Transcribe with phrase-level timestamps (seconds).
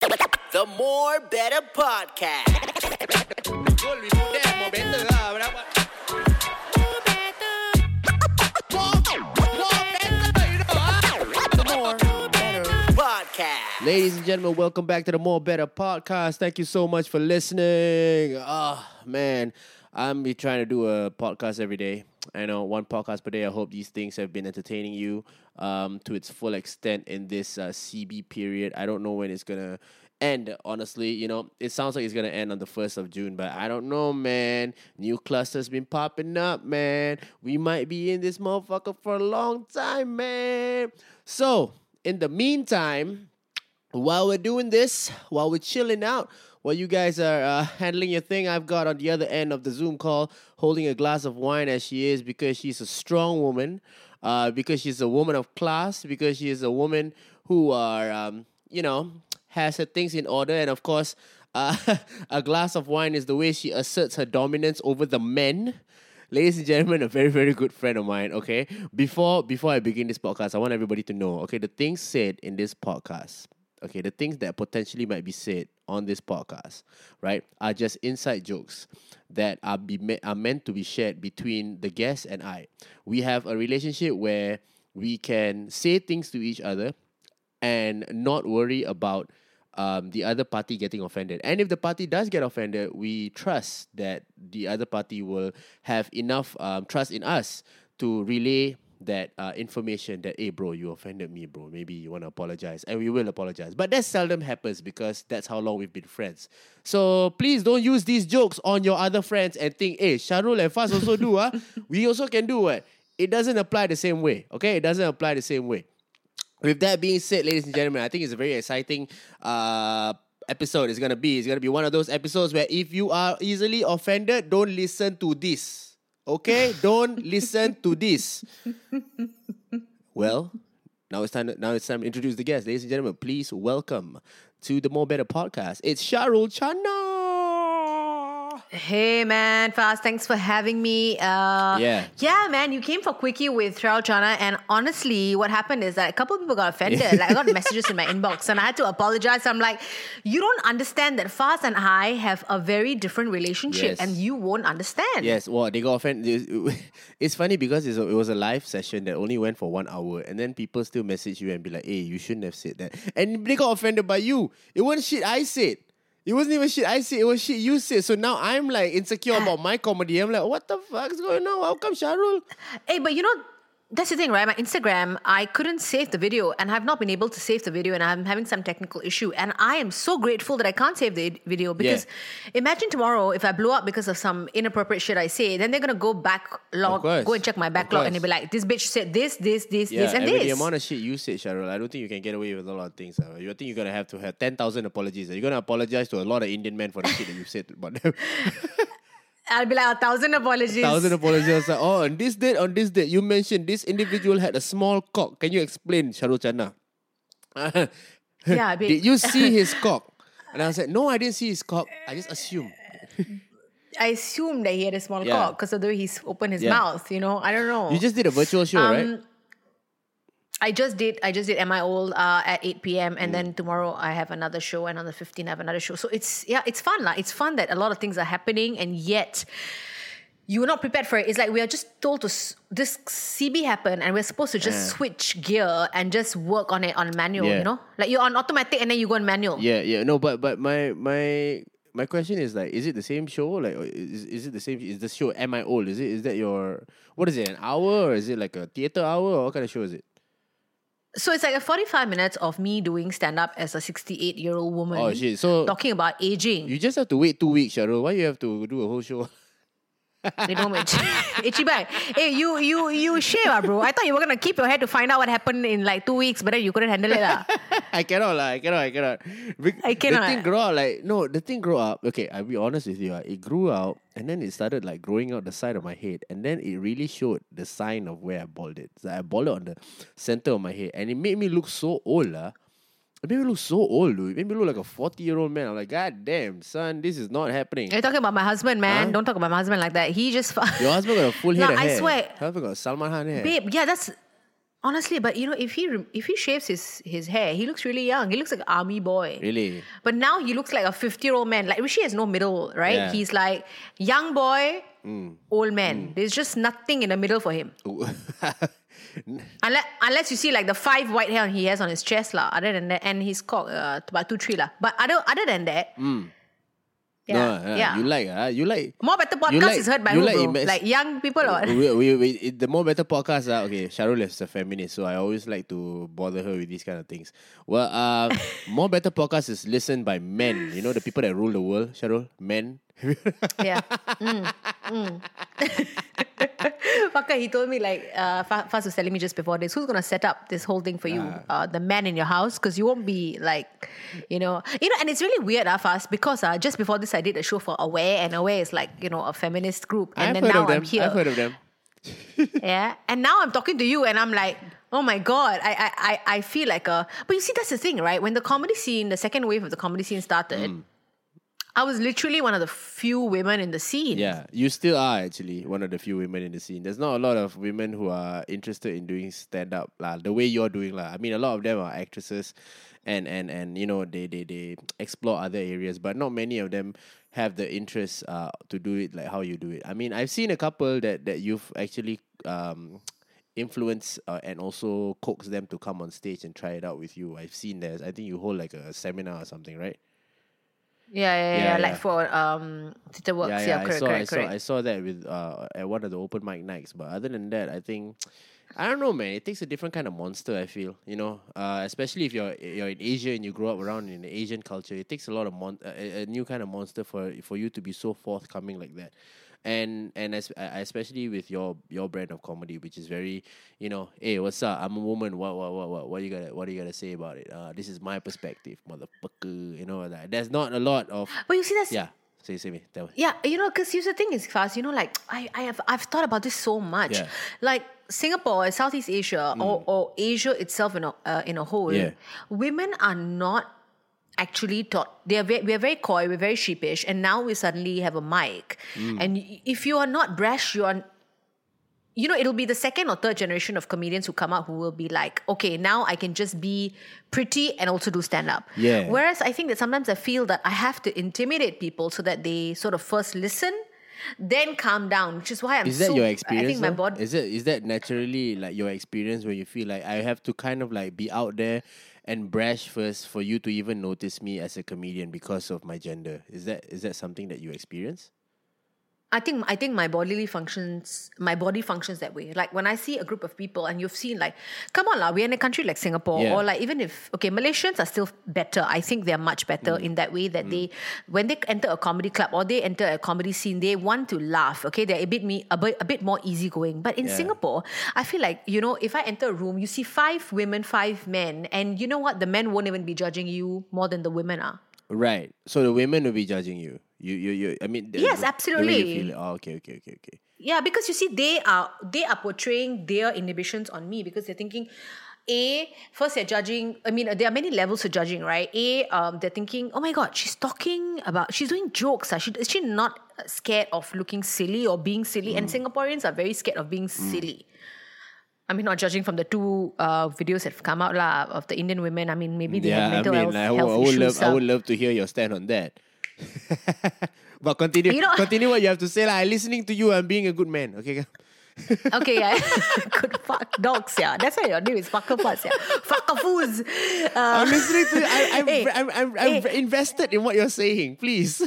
[0.00, 2.46] The More Better Podcast.
[13.84, 16.38] Ladies and gentlemen, welcome back to the More Better podcast.
[16.38, 18.38] Thank you so much for listening.
[18.40, 19.52] Ah, man,
[19.92, 22.04] I'm be trying to do a podcast every day.
[22.34, 23.44] I know one podcast per day.
[23.44, 25.24] I hope these things have been entertaining you
[25.58, 28.72] um, to its full extent in this uh, CB period.
[28.76, 29.78] I don't know when it's gonna
[30.20, 30.54] end.
[30.64, 33.52] Honestly, you know, it sounds like it's gonna end on the first of June, but
[33.52, 34.74] I don't know, man.
[34.98, 37.18] New clusters been popping up, man.
[37.42, 40.92] We might be in this motherfucker for a long time, man.
[41.24, 41.72] So,
[42.04, 43.30] in the meantime
[43.92, 46.30] while we're doing this, while we're chilling out,
[46.62, 49.64] while you guys are uh, handling your thing, I've got on the other end of
[49.64, 53.40] the Zoom call holding a glass of wine as she is because she's a strong
[53.40, 53.80] woman,
[54.22, 57.14] uh, because she's a woman of class, because she is a woman
[57.46, 59.10] who are, um, you know,
[59.48, 61.16] has her things in order, and of course,
[61.54, 61.76] uh,
[62.30, 65.74] a glass of wine is the way she asserts her dominance over the men
[66.30, 68.32] ladies and gentlemen, a very very good friend of mine.
[68.32, 71.40] Okay, before before I begin this podcast, I want everybody to know.
[71.40, 73.46] Okay, the things said in this podcast,
[73.82, 76.84] okay, the things that potentially might be said on this podcast,
[77.20, 78.86] right, are just inside jokes
[79.28, 82.68] that are be me- are meant to be shared between the guest and I.
[83.04, 84.60] We have a relationship where
[84.94, 86.94] we can say things to each other
[87.60, 89.30] and not worry about
[89.74, 91.40] um, the other party getting offended.
[91.44, 96.08] And if the party does get offended, we trust that the other party will have
[96.12, 97.62] enough um, trust in us
[97.98, 101.68] to relay that uh, information that, hey, bro, you offended me, bro.
[101.72, 102.84] Maybe you want to apologize.
[102.84, 103.74] And we will apologize.
[103.74, 106.48] But that seldom happens because that's how long we've been friends.
[106.84, 110.72] So please don't use these jokes on your other friends and think, hey, Sharul and
[110.72, 111.50] Faz also do, ah.
[111.88, 112.86] We also can do it.
[113.16, 114.76] It doesn't apply the same way, okay?
[114.76, 115.84] It doesn't apply the same way.
[116.62, 119.08] With that being said, ladies and gentlemen, I think it's a very exciting
[119.40, 120.12] uh,
[120.48, 120.90] episode.
[120.90, 121.38] It's gonna be.
[121.38, 125.16] It's gonna be one of those episodes where if you are easily offended, don't listen
[125.18, 125.89] to this.
[126.26, 128.44] Okay, don't listen to this.
[130.14, 130.52] Well,
[131.10, 131.46] now it's time.
[131.46, 133.14] To, now it's time to introduce the guest, ladies and gentlemen.
[133.14, 134.20] Please welcome
[134.62, 135.80] to the More Better podcast.
[135.82, 137.09] It's Sharul Channa.
[138.72, 141.18] Hey man, Faz, thanks for having me.
[141.18, 142.04] Uh, Yeah.
[142.18, 146.08] Yeah, man, you came for Quickie with Sharul Channa, and honestly, what happened is that
[146.08, 147.00] a couple of people got offended.
[147.18, 149.44] Like, I got messages in my inbox, and I had to apologize.
[149.44, 149.80] I'm like,
[150.22, 153.98] you don't understand that Faz and I have a very different relationship, Yes.
[153.98, 155.24] and you won't understand.
[155.24, 156.48] Yes, well, they got offended.
[157.18, 159.88] It's funny because it's a, it was a live session that only went for one
[159.88, 162.78] hour, and then people still message you and be like, "Hey, you shouldn't have said
[162.78, 164.52] that," and they got offended by you.
[164.76, 165.78] It wasn't shit I said.
[166.26, 167.20] It wasn't even shit I said.
[167.20, 168.04] It was shit you said.
[168.04, 170.18] So now I'm like insecure about my comedy.
[170.18, 171.62] I'm like, what the fuck is going on?
[171.62, 172.42] How come Sharul?
[172.86, 173.34] Hey, but you know,
[173.92, 174.46] that's the thing, right?
[174.46, 177.72] My Instagram, I couldn't save the video, and I've not been able to save the
[177.72, 179.32] video, and I'm having some technical issue.
[179.32, 182.06] And I am so grateful that I can't save the video because
[182.54, 185.80] imagine tomorrow if I blow up because of some inappropriate shit I say, then they're
[185.80, 188.86] gonna go back log, go and check my backlog, and they'll be like, "This bitch
[188.86, 191.16] said this, this, this, Yeah, this, and I mean, this." the amount of shit you
[191.16, 193.18] said, Sharul, I don't think you can get away with a lot of things.
[193.38, 195.30] You think you're gonna have to have ten thousand apologies.
[195.30, 197.66] You're gonna apologize to a lot of Indian men for the shit that you said
[197.70, 198.14] about them.
[199.50, 201.48] I'll be like, "A thousand apologies." A thousand apologies.
[201.48, 204.54] I was like, oh, on this date, on this date, you mentioned this individual had
[204.56, 205.40] a small cock.
[205.40, 206.74] Can you explain, Sharul Channa?
[208.46, 208.74] Yeah.
[208.76, 210.06] Did you see his cock?
[210.54, 211.86] And I was like, no, I didn't see his cock.
[212.08, 212.72] I just assumed.
[213.98, 215.34] I assumed that he had a small Yeah.
[215.36, 216.70] cock because of the way he's opened his Yeah.
[216.70, 217.10] mouth.
[217.12, 217.90] You know, I don't know.
[217.90, 219.20] You just did a virtual show, um, right?
[220.60, 221.18] I just did.
[221.22, 223.14] I just did Am I Old uh, at eight p.m.
[223.14, 223.20] Mm.
[223.20, 225.94] and then tomorrow I have another show, and on the fifteenth I have another show.
[225.94, 227.14] So it's yeah, it's fun lah.
[227.16, 229.44] It's fun that a lot of things are happening, and yet
[230.46, 231.28] you were not prepared for it.
[231.28, 232.28] It's like we are just told to
[232.70, 236.96] this CB happen, and we're supposed to just switch gear and just work on it
[236.96, 237.48] on manual.
[237.48, 237.58] Yeah.
[237.58, 239.58] You know, like you're on automatic, and then you go on manual.
[239.60, 240.02] Yeah, yeah.
[240.02, 241.62] No, but but my my
[241.94, 243.48] my question is like, is it the same show?
[243.48, 244.80] Like, is is it the same?
[244.80, 245.88] Is the show Am I Old?
[245.88, 246.84] Is it is that your
[247.14, 247.48] what is it?
[247.48, 249.94] An hour or is it like a theater hour or what kind of show is
[249.94, 250.04] it?
[251.16, 254.98] So it's like a forty-five minutes of me doing stand-up as a sixty-eight-year-old woman.
[254.98, 255.38] Oh shit!
[255.38, 256.68] So Talking about aging.
[256.68, 258.02] you just have to wait two weeks, Sharul.
[258.02, 259.28] Why you have to do a whole show?
[260.46, 260.74] They don't
[261.44, 261.86] itchy bag.
[262.14, 263.80] Hey, you you you shave, ah, bro.
[263.80, 266.04] I thought you were gonna keep your head to find out what happened in like
[266.04, 267.46] two weeks, but then you couldn't handle it, ah.
[267.92, 268.52] I cannot lah.
[268.52, 268.80] I cannot.
[268.84, 269.18] I cannot.
[269.24, 270.28] I The cannot.
[270.28, 271.24] thing grow out like no.
[271.26, 272.04] The thing grow up.
[272.04, 273.14] Okay, I'll be honest with you.
[273.16, 275.94] ah, It grew out and then it started like growing out the side of my
[275.96, 278.90] head, and then it really showed the sign of where I bald it.
[279.00, 279.76] So I bald it on the
[280.20, 282.52] center of my head, and it made me look so old, lah.
[283.22, 284.38] It made me look so old, dude.
[284.38, 285.68] It made me look like a forty-year-old man.
[285.68, 287.90] I'm like, God damn, son, this is not happening.
[287.90, 289.06] You're talking about my husband, man.
[289.06, 289.12] Huh?
[289.12, 290.10] Don't talk about my husband like that.
[290.12, 290.56] He just.
[290.80, 291.98] Your husband got a full head No, of I hair.
[291.98, 292.16] swear.
[292.22, 293.42] Your husband got Salman Khan hair.
[293.42, 294.10] Babe, yeah, that's
[294.82, 298.06] Honestly, but you know, if he if he shaves his his hair, he looks really
[298.06, 298.30] young.
[298.30, 299.38] He looks like an army boy.
[299.42, 299.82] Really?
[300.02, 301.66] But now he looks like a 50 year old man.
[301.66, 302.94] Like Rishi has no middle, right?
[302.94, 303.12] Yeah.
[303.12, 303.66] He's like
[303.98, 305.36] young boy, Mm.
[305.50, 306.12] old man.
[306.16, 307.72] There's just nothing in the middle for him.
[309.62, 312.48] Unless, unless you see like the five white hair he has on his chest, lah.
[312.52, 314.70] Other than that, and his cock, uh, about two, three, lah.
[314.80, 316.24] But other other than that, yeah, Mm.
[317.30, 317.92] no, uh, yeah.
[317.98, 318.94] You like, uh, you like.
[319.02, 321.86] More better podcast like- is heard by you who, like like young people or we,
[321.94, 325.46] we, we, the more better podcast, uh, okay, Sharul is a feminist, so I always
[325.46, 327.30] like to bother her with these kind of things.
[327.66, 328.34] Well, uh,
[328.68, 330.72] more better podcast is listened by men.
[330.74, 332.26] You know, the people that rule the world, Sharul?
[332.40, 332.80] Men.
[333.62, 333.80] Yeah.
[334.20, 334.52] Mm,
[334.86, 335.20] mm.
[337.12, 339.86] Fucker, he told me like uh, Fa- Faz was telling me just before this, who's
[339.86, 342.78] gonna set up this whole thing for you, uh, the man in your house, because
[342.78, 343.88] you won't be like,
[344.28, 347.14] you know, you know, and it's really weird, uh, Faz, because uh, just before this,
[347.14, 350.12] I did a show for Aware, and Aware is like you know a feminist group,
[350.16, 350.76] and I've then heard now of them.
[350.78, 351.54] I'm here, I've heard of them.
[352.62, 354.56] yeah, and now I'm talking to you, and I'm like.
[354.92, 357.78] Oh my god, I, I I I feel like a but you see that's the
[357.78, 358.20] thing, right?
[358.20, 360.82] When the comedy scene, the second wave of the comedy scene started, Mm.
[361.76, 364.18] I was literally one of the few women in the scene.
[364.18, 366.82] Yeah, you still are actually one of the few women in the scene.
[366.82, 370.16] There's not a lot of women who are interested in doing stand up lah.
[370.16, 371.12] The way you're doing lah.
[371.14, 372.54] I mean, a lot of them are actresses,
[373.06, 376.70] and and and you know they they they explore other areas, but not many of
[376.70, 376.94] them
[377.32, 379.82] have the interest uh to do it like how you do it.
[379.84, 383.00] I mean, I've seen a couple that that you've actually um
[383.56, 387.16] influence uh, and also coax them to come on stage and try it out with
[387.16, 387.36] you.
[387.36, 388.00] I've seen that.
[388.00, 389.98] I think you hold like a seminar or something, right?
[391.12, 393.50] Yeah, yeah, yeah, Yeah, like for um theater works.
[393.50, 394.52] Yeah, yeah, correct, I saw, correct, I saw, correct.
[394.52, 396.92] I saw that with uh at one of the open mic nights.
[396.92, 398.16] But other than that, I think
[398.76, 399.34] I don't know, man.
[399.34, 400.56] It takes a different kind of monster.
[400.56, 403.80] I feel, you know, uh, especially if you're you're in Asia and you grow up
[403.80, 404.94] around in the Asian culture.
[404.94, 407.70] It takes a lot of mon- a, a new kind of monster for for you
[407.70, 409.12] to be so forthcoming like that.
[409.64, 413.44] And and as, uh, especially with your your brand of comedy, which is very,
[413.78, 414.78] you know, hey, what's up?
[414.80, 415.36] I'm a woman.
[415.36, 417.52] What what what what what you gotta what do you gotta say about it?
[417.52, 419.78] Uh, this is my perspective, motherfucker.
[419.78, 420.30] You know that.
[420.30, 422.08] There's not a lot of but you see, that's yeah.
[422.42, 422.80] Say say me.
[422.94, 423.12] Tell me.
[423.16, 424.76] Yeah, you know, because here's the thing is fast.
[424.78, 427.18] You know, like I, I have, I've thought about this so much.
[427.18, 427.28] Yeah.
[427.60, 432.12] Like Singapore, Southeast Asia, or, or Asia itself in a uh, in a whole, Yeah.
[432.48, 433.76] women are not
[434.40, 435.10] actually taught.
[435.26, 438.16] They are very, we are very coy, we're very sheepish, and now we suddenly have
[438.16, 438.78] a mic.
[438.94, 439.20] Mm.
[439.20, 441.04] And if you are not brash, you are.
[442.16, 444.72] You know, it'll be the second or third generation of comedians who come out who
[444.74, 446.92] will be like, okay, now I can just be
[447.30, 448.68] pretty and also do stand up.
[448.76, 449.08] Yeah.
[449.08, 452.42] Whereas I think that sometimes I feel that I have to intimidate people so that
[452.42, 453.72] they sort of first listen,
[454.38, 456.68] then calm down, which is why I'm Is that so, your I experience?
[456.68, 457.22] think my body.
[457.22, 460.52] Is it is that naturally like your experience where you feel like I have to
[460.52, 461.82] kind of like be out there
[462.24, 465.98] and brash first for you to even notice me as a comedian because of my
[465.98, 466.44] gender?
[466.48, 468.30] Is that is that something that you experience?
[469.32, 472.52] I think I think my bodily functions my body functions that way.
[472.52, 474.56] Like when I see a group of people and you've seen like,
[474.92, 476.54] come on lah, we're in a country like Singapore Yeah.
[476.58, 478.82] or like even if okay, Malaysians are still better.
[478.88, 480.02] I think they're much better Mm.
[480.02, 480.90] in that way that they
[481.30, 484.38] when they enter a comedy club or they enter a comedy scene, they want to
[484.42, 484.84] laugh.
[484.86, 487.00] Okay, they're a bit me a bit, a bit more easygoing.
[487.00, 487.36] But in Yeah.
[487.38, 487.84] Singapore,
[488.16, 491.28] I feel like you know if I enter a room, you see five women, five
[491.30, 494.30] men, and you know what, the men won't even be judging you more than the
[494.30, 494.80] women are.
[495.10, 495.50] Right.
[495.66, 497.00] So the women will be judging you.
[497.18, 497.68] You you you.
[497.82, 498.10] I mean.
[498.14, 499.02] the- Yes, the- The absolutely.
[499.14, 499.36] feel it.
[499.36, 500.38] Oh, okay okay okay okay.
[500.56, 504.54] Yeah, because you see, they are they are portraying their inhibitions on me because they're
[504.56, 504.88] thinking,
[505.48, 506.96] a first they're judging.
[507.04, 508.68] I mean, there are many levels of judging, right?
[508.72, 512.32] A, um, they're thinking, oh my god, she's talking about, she's doing jokes.
[512.32, 512.38] ah.
[512.38, 515.56] She is she not scared of looking silly or being silly?
[515.56, 517.66] And Singaporeans are very scared of being silly.
[518.70, 521.66] I mean, not judging from the two uh, videos that have come out lah, of
[521.66, 522.30] the Indian women.
[522.30, 524.08] I mean, maybe they Yeah, have I mental mean, health, I, would- health I would
[524.14, 524.40] issues.
[524.40, 525.98] love I would love to hear your stand on that.
[527.60, 529.26] but continue You know- continue what you have to say.
[529.26, 530.12] Like, I'm listening to you.
[530.12, 530.94] I'm being a good man.
[531.02, 531.26] Okay.
[532.12, 532.58] Okay, yeah.
[533.08, 534.36] Good fuck dogs, yeah.
[534.36, 535.72] That's why your name is fucker Fuckerfuss, yeah.
[536.04, 536.84] Fuckerfoos.
[536.84, 538.26] Uh, I'm listening to.
[538.28, 539.78] I, I'm, Hey, I'm, I'm, I'm hey.
[539.78, 541.16] invested in what you're saying.
[541.16, 541.62] Please.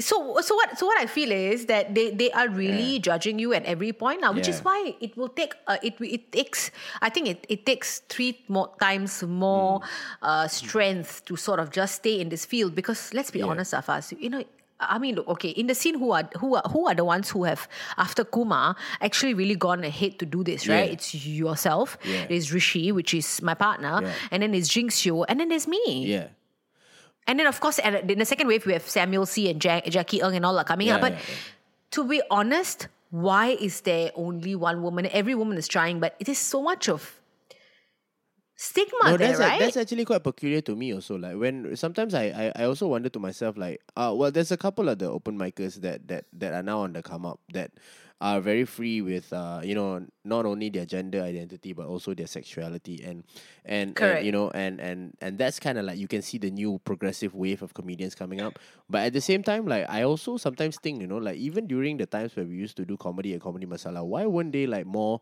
[0.00, 3.52] So so what so what I feel is that they they are really judging you
[3.52, 6.70] at every point now, which is why it will take uh, it it takes
[7.02, 9.86] I think it, it takes three more times more Mm.
[10.22, 13.46] uh, strength to sort of just stay in this field because let's be Yeah.
[13.52, 14.42] honest, Afas, you know.
[14.84, 17.30] I mean, look, okay, in the scene, who are who are who are the ones
[17.30, 20.86] who have after Kumar actually really gone ahead to do this, right?
[20.88, 20.92] Yeah.
[20.98, 22.26] It's yourself, Yeah.
[22.26, 24.12] there's Rishi, which is my partner, Yeah.
[24.32, 26.06] and then there's Jinx Yeo, and then there's me.
[26.06, 26.28] Yeah.
[27.26, 29.48] And then, of course, at- in the second wave, we have Samuel C.
[29.50, 31.00] and Jack, Jackie Ng and all are coming Yeah, up.
[31.02, 31.34] But yeah, yeah.
[31.92, 35.06] to be honest, why is there only one woman?
[35.12, 37.20] Every woman is trying, but it is so much of
[38.56, 39.60] stigma No, there, that's, a- right?
[39.60, 41.16] that's actually quite peculiar to me also.
[41.16, 44.56] Like when sometimes I, I, I also wonder to myself like uh well there's a
[44.56, 47.72] couple of the open micers that that that are now on the come up that
[48.22, 52.28] are very free with uh you know not only their gender identity but also their
[52.28, 53.24] sexuality and
[53.64, 56.50] and, and you know and and and that's kind of like you can see the
[56.50, 60.36] new progressive wave of comedians coming up but at the same time like I also
[60.36, 63.34] sometimes think you know like even during the times where we used to do comedy
[63.34, 65.20] at comedy masala why weren't they like more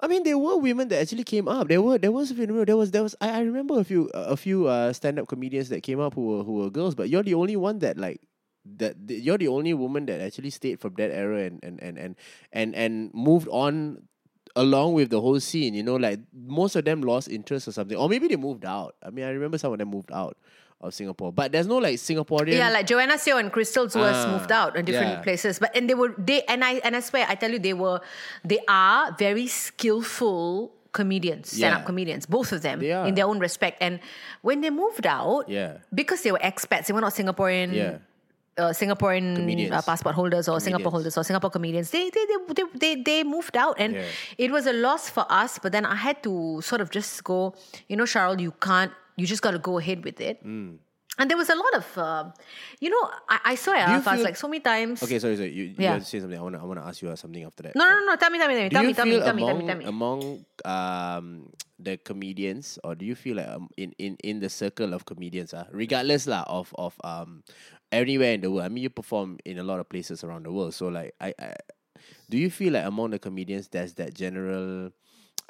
[0.00, 1.66] I mean, there were women that actually came up.
[1.66, 3.16] There were, there was, there was, there was.
[3.20, 6.44] I, I remember a few, a few uh, stand-up comedians that came up who were,
[6.44, 6.94] who were girls.
[6.94, 8.20] But you're the only one that like
[8.78, 8.96] that.
[9.08, 12.16] th- You're the only woman that actually stayed from that era and and and and
[12.52, 14.02] and, and moved on
[14.56, 15.74] along with the whole scene.
[15.74, 18.96] You know, like most of them lost interest or something, or maybe they moved out.
[19.02, 20.36] I mean, I remember some of them moved out
[20.80, 22.52] of Singapore, but there's no like Singaporean.
[22.54, 25.22] Yeah, like Joanna Seo and Crystal Zuas Ah, moved out in different yeah.
[25.22, 25.58] places.
[25.58, 28.00] But and they were they and I and I swear I tell you they were
[28.44, 33.76] they are very skillful comedians, stand-up comedians, both of them in their own respect.
[33.80, 34.00] And
[34.42, 35.78] when they moved out, Yeah.
[35.94, 37.98] because they were expats, they were not Singaporean Yeah.
[38.58, 41.90] Uh, Singaporean uh, passport holders or Singapore holders or Singapore comedians.
[41.94, 44.04] They they, they they they they moved out, and Yeah.
[44.44, 45.62] it was a loss for us.
[45.62, 47.54] But then I had to sort of just go,
[47.86, 48.90] you know, Sharul, you can't.
[49.14, 50.42] You just got to go ahead with it.
[50.42, 50.78] Mm.
[51.18, 52.24] And there was a lot of, uh,
[52.78, 55.02] you know, I, I saw it Do you Alphas feel- like so many times.
[55.02, 55.50] Okay, sorry, sorry.
[55.50, 55.98] You, you Yeah.
[55.98, 56.38] have to say something.
[56.38, 57.74] I want to I want to ask you uh, something after that.
[57.74, 58.14] No, no, no.
[58.14, 59.82] Tell me, tell me, tell me, tell me, tell me, tell me, among tell me,
[59.82, 59.84] tell me.
[59.86, 60.20] among
[60.66, 61.26] um
[61.78, 65.54] the comedians or do you feel like um, in, in in the circle of comedians
[65.54, 67.42] uh, regardless lah of of um
[67.92, 68.64] anywhere in the world.
[68.64, 70.74] I mean you perform in a lot of places around the world.
[70.74, 71.54] So like I, I
[72.30, 74.92] do you feel like among the comedians there's that general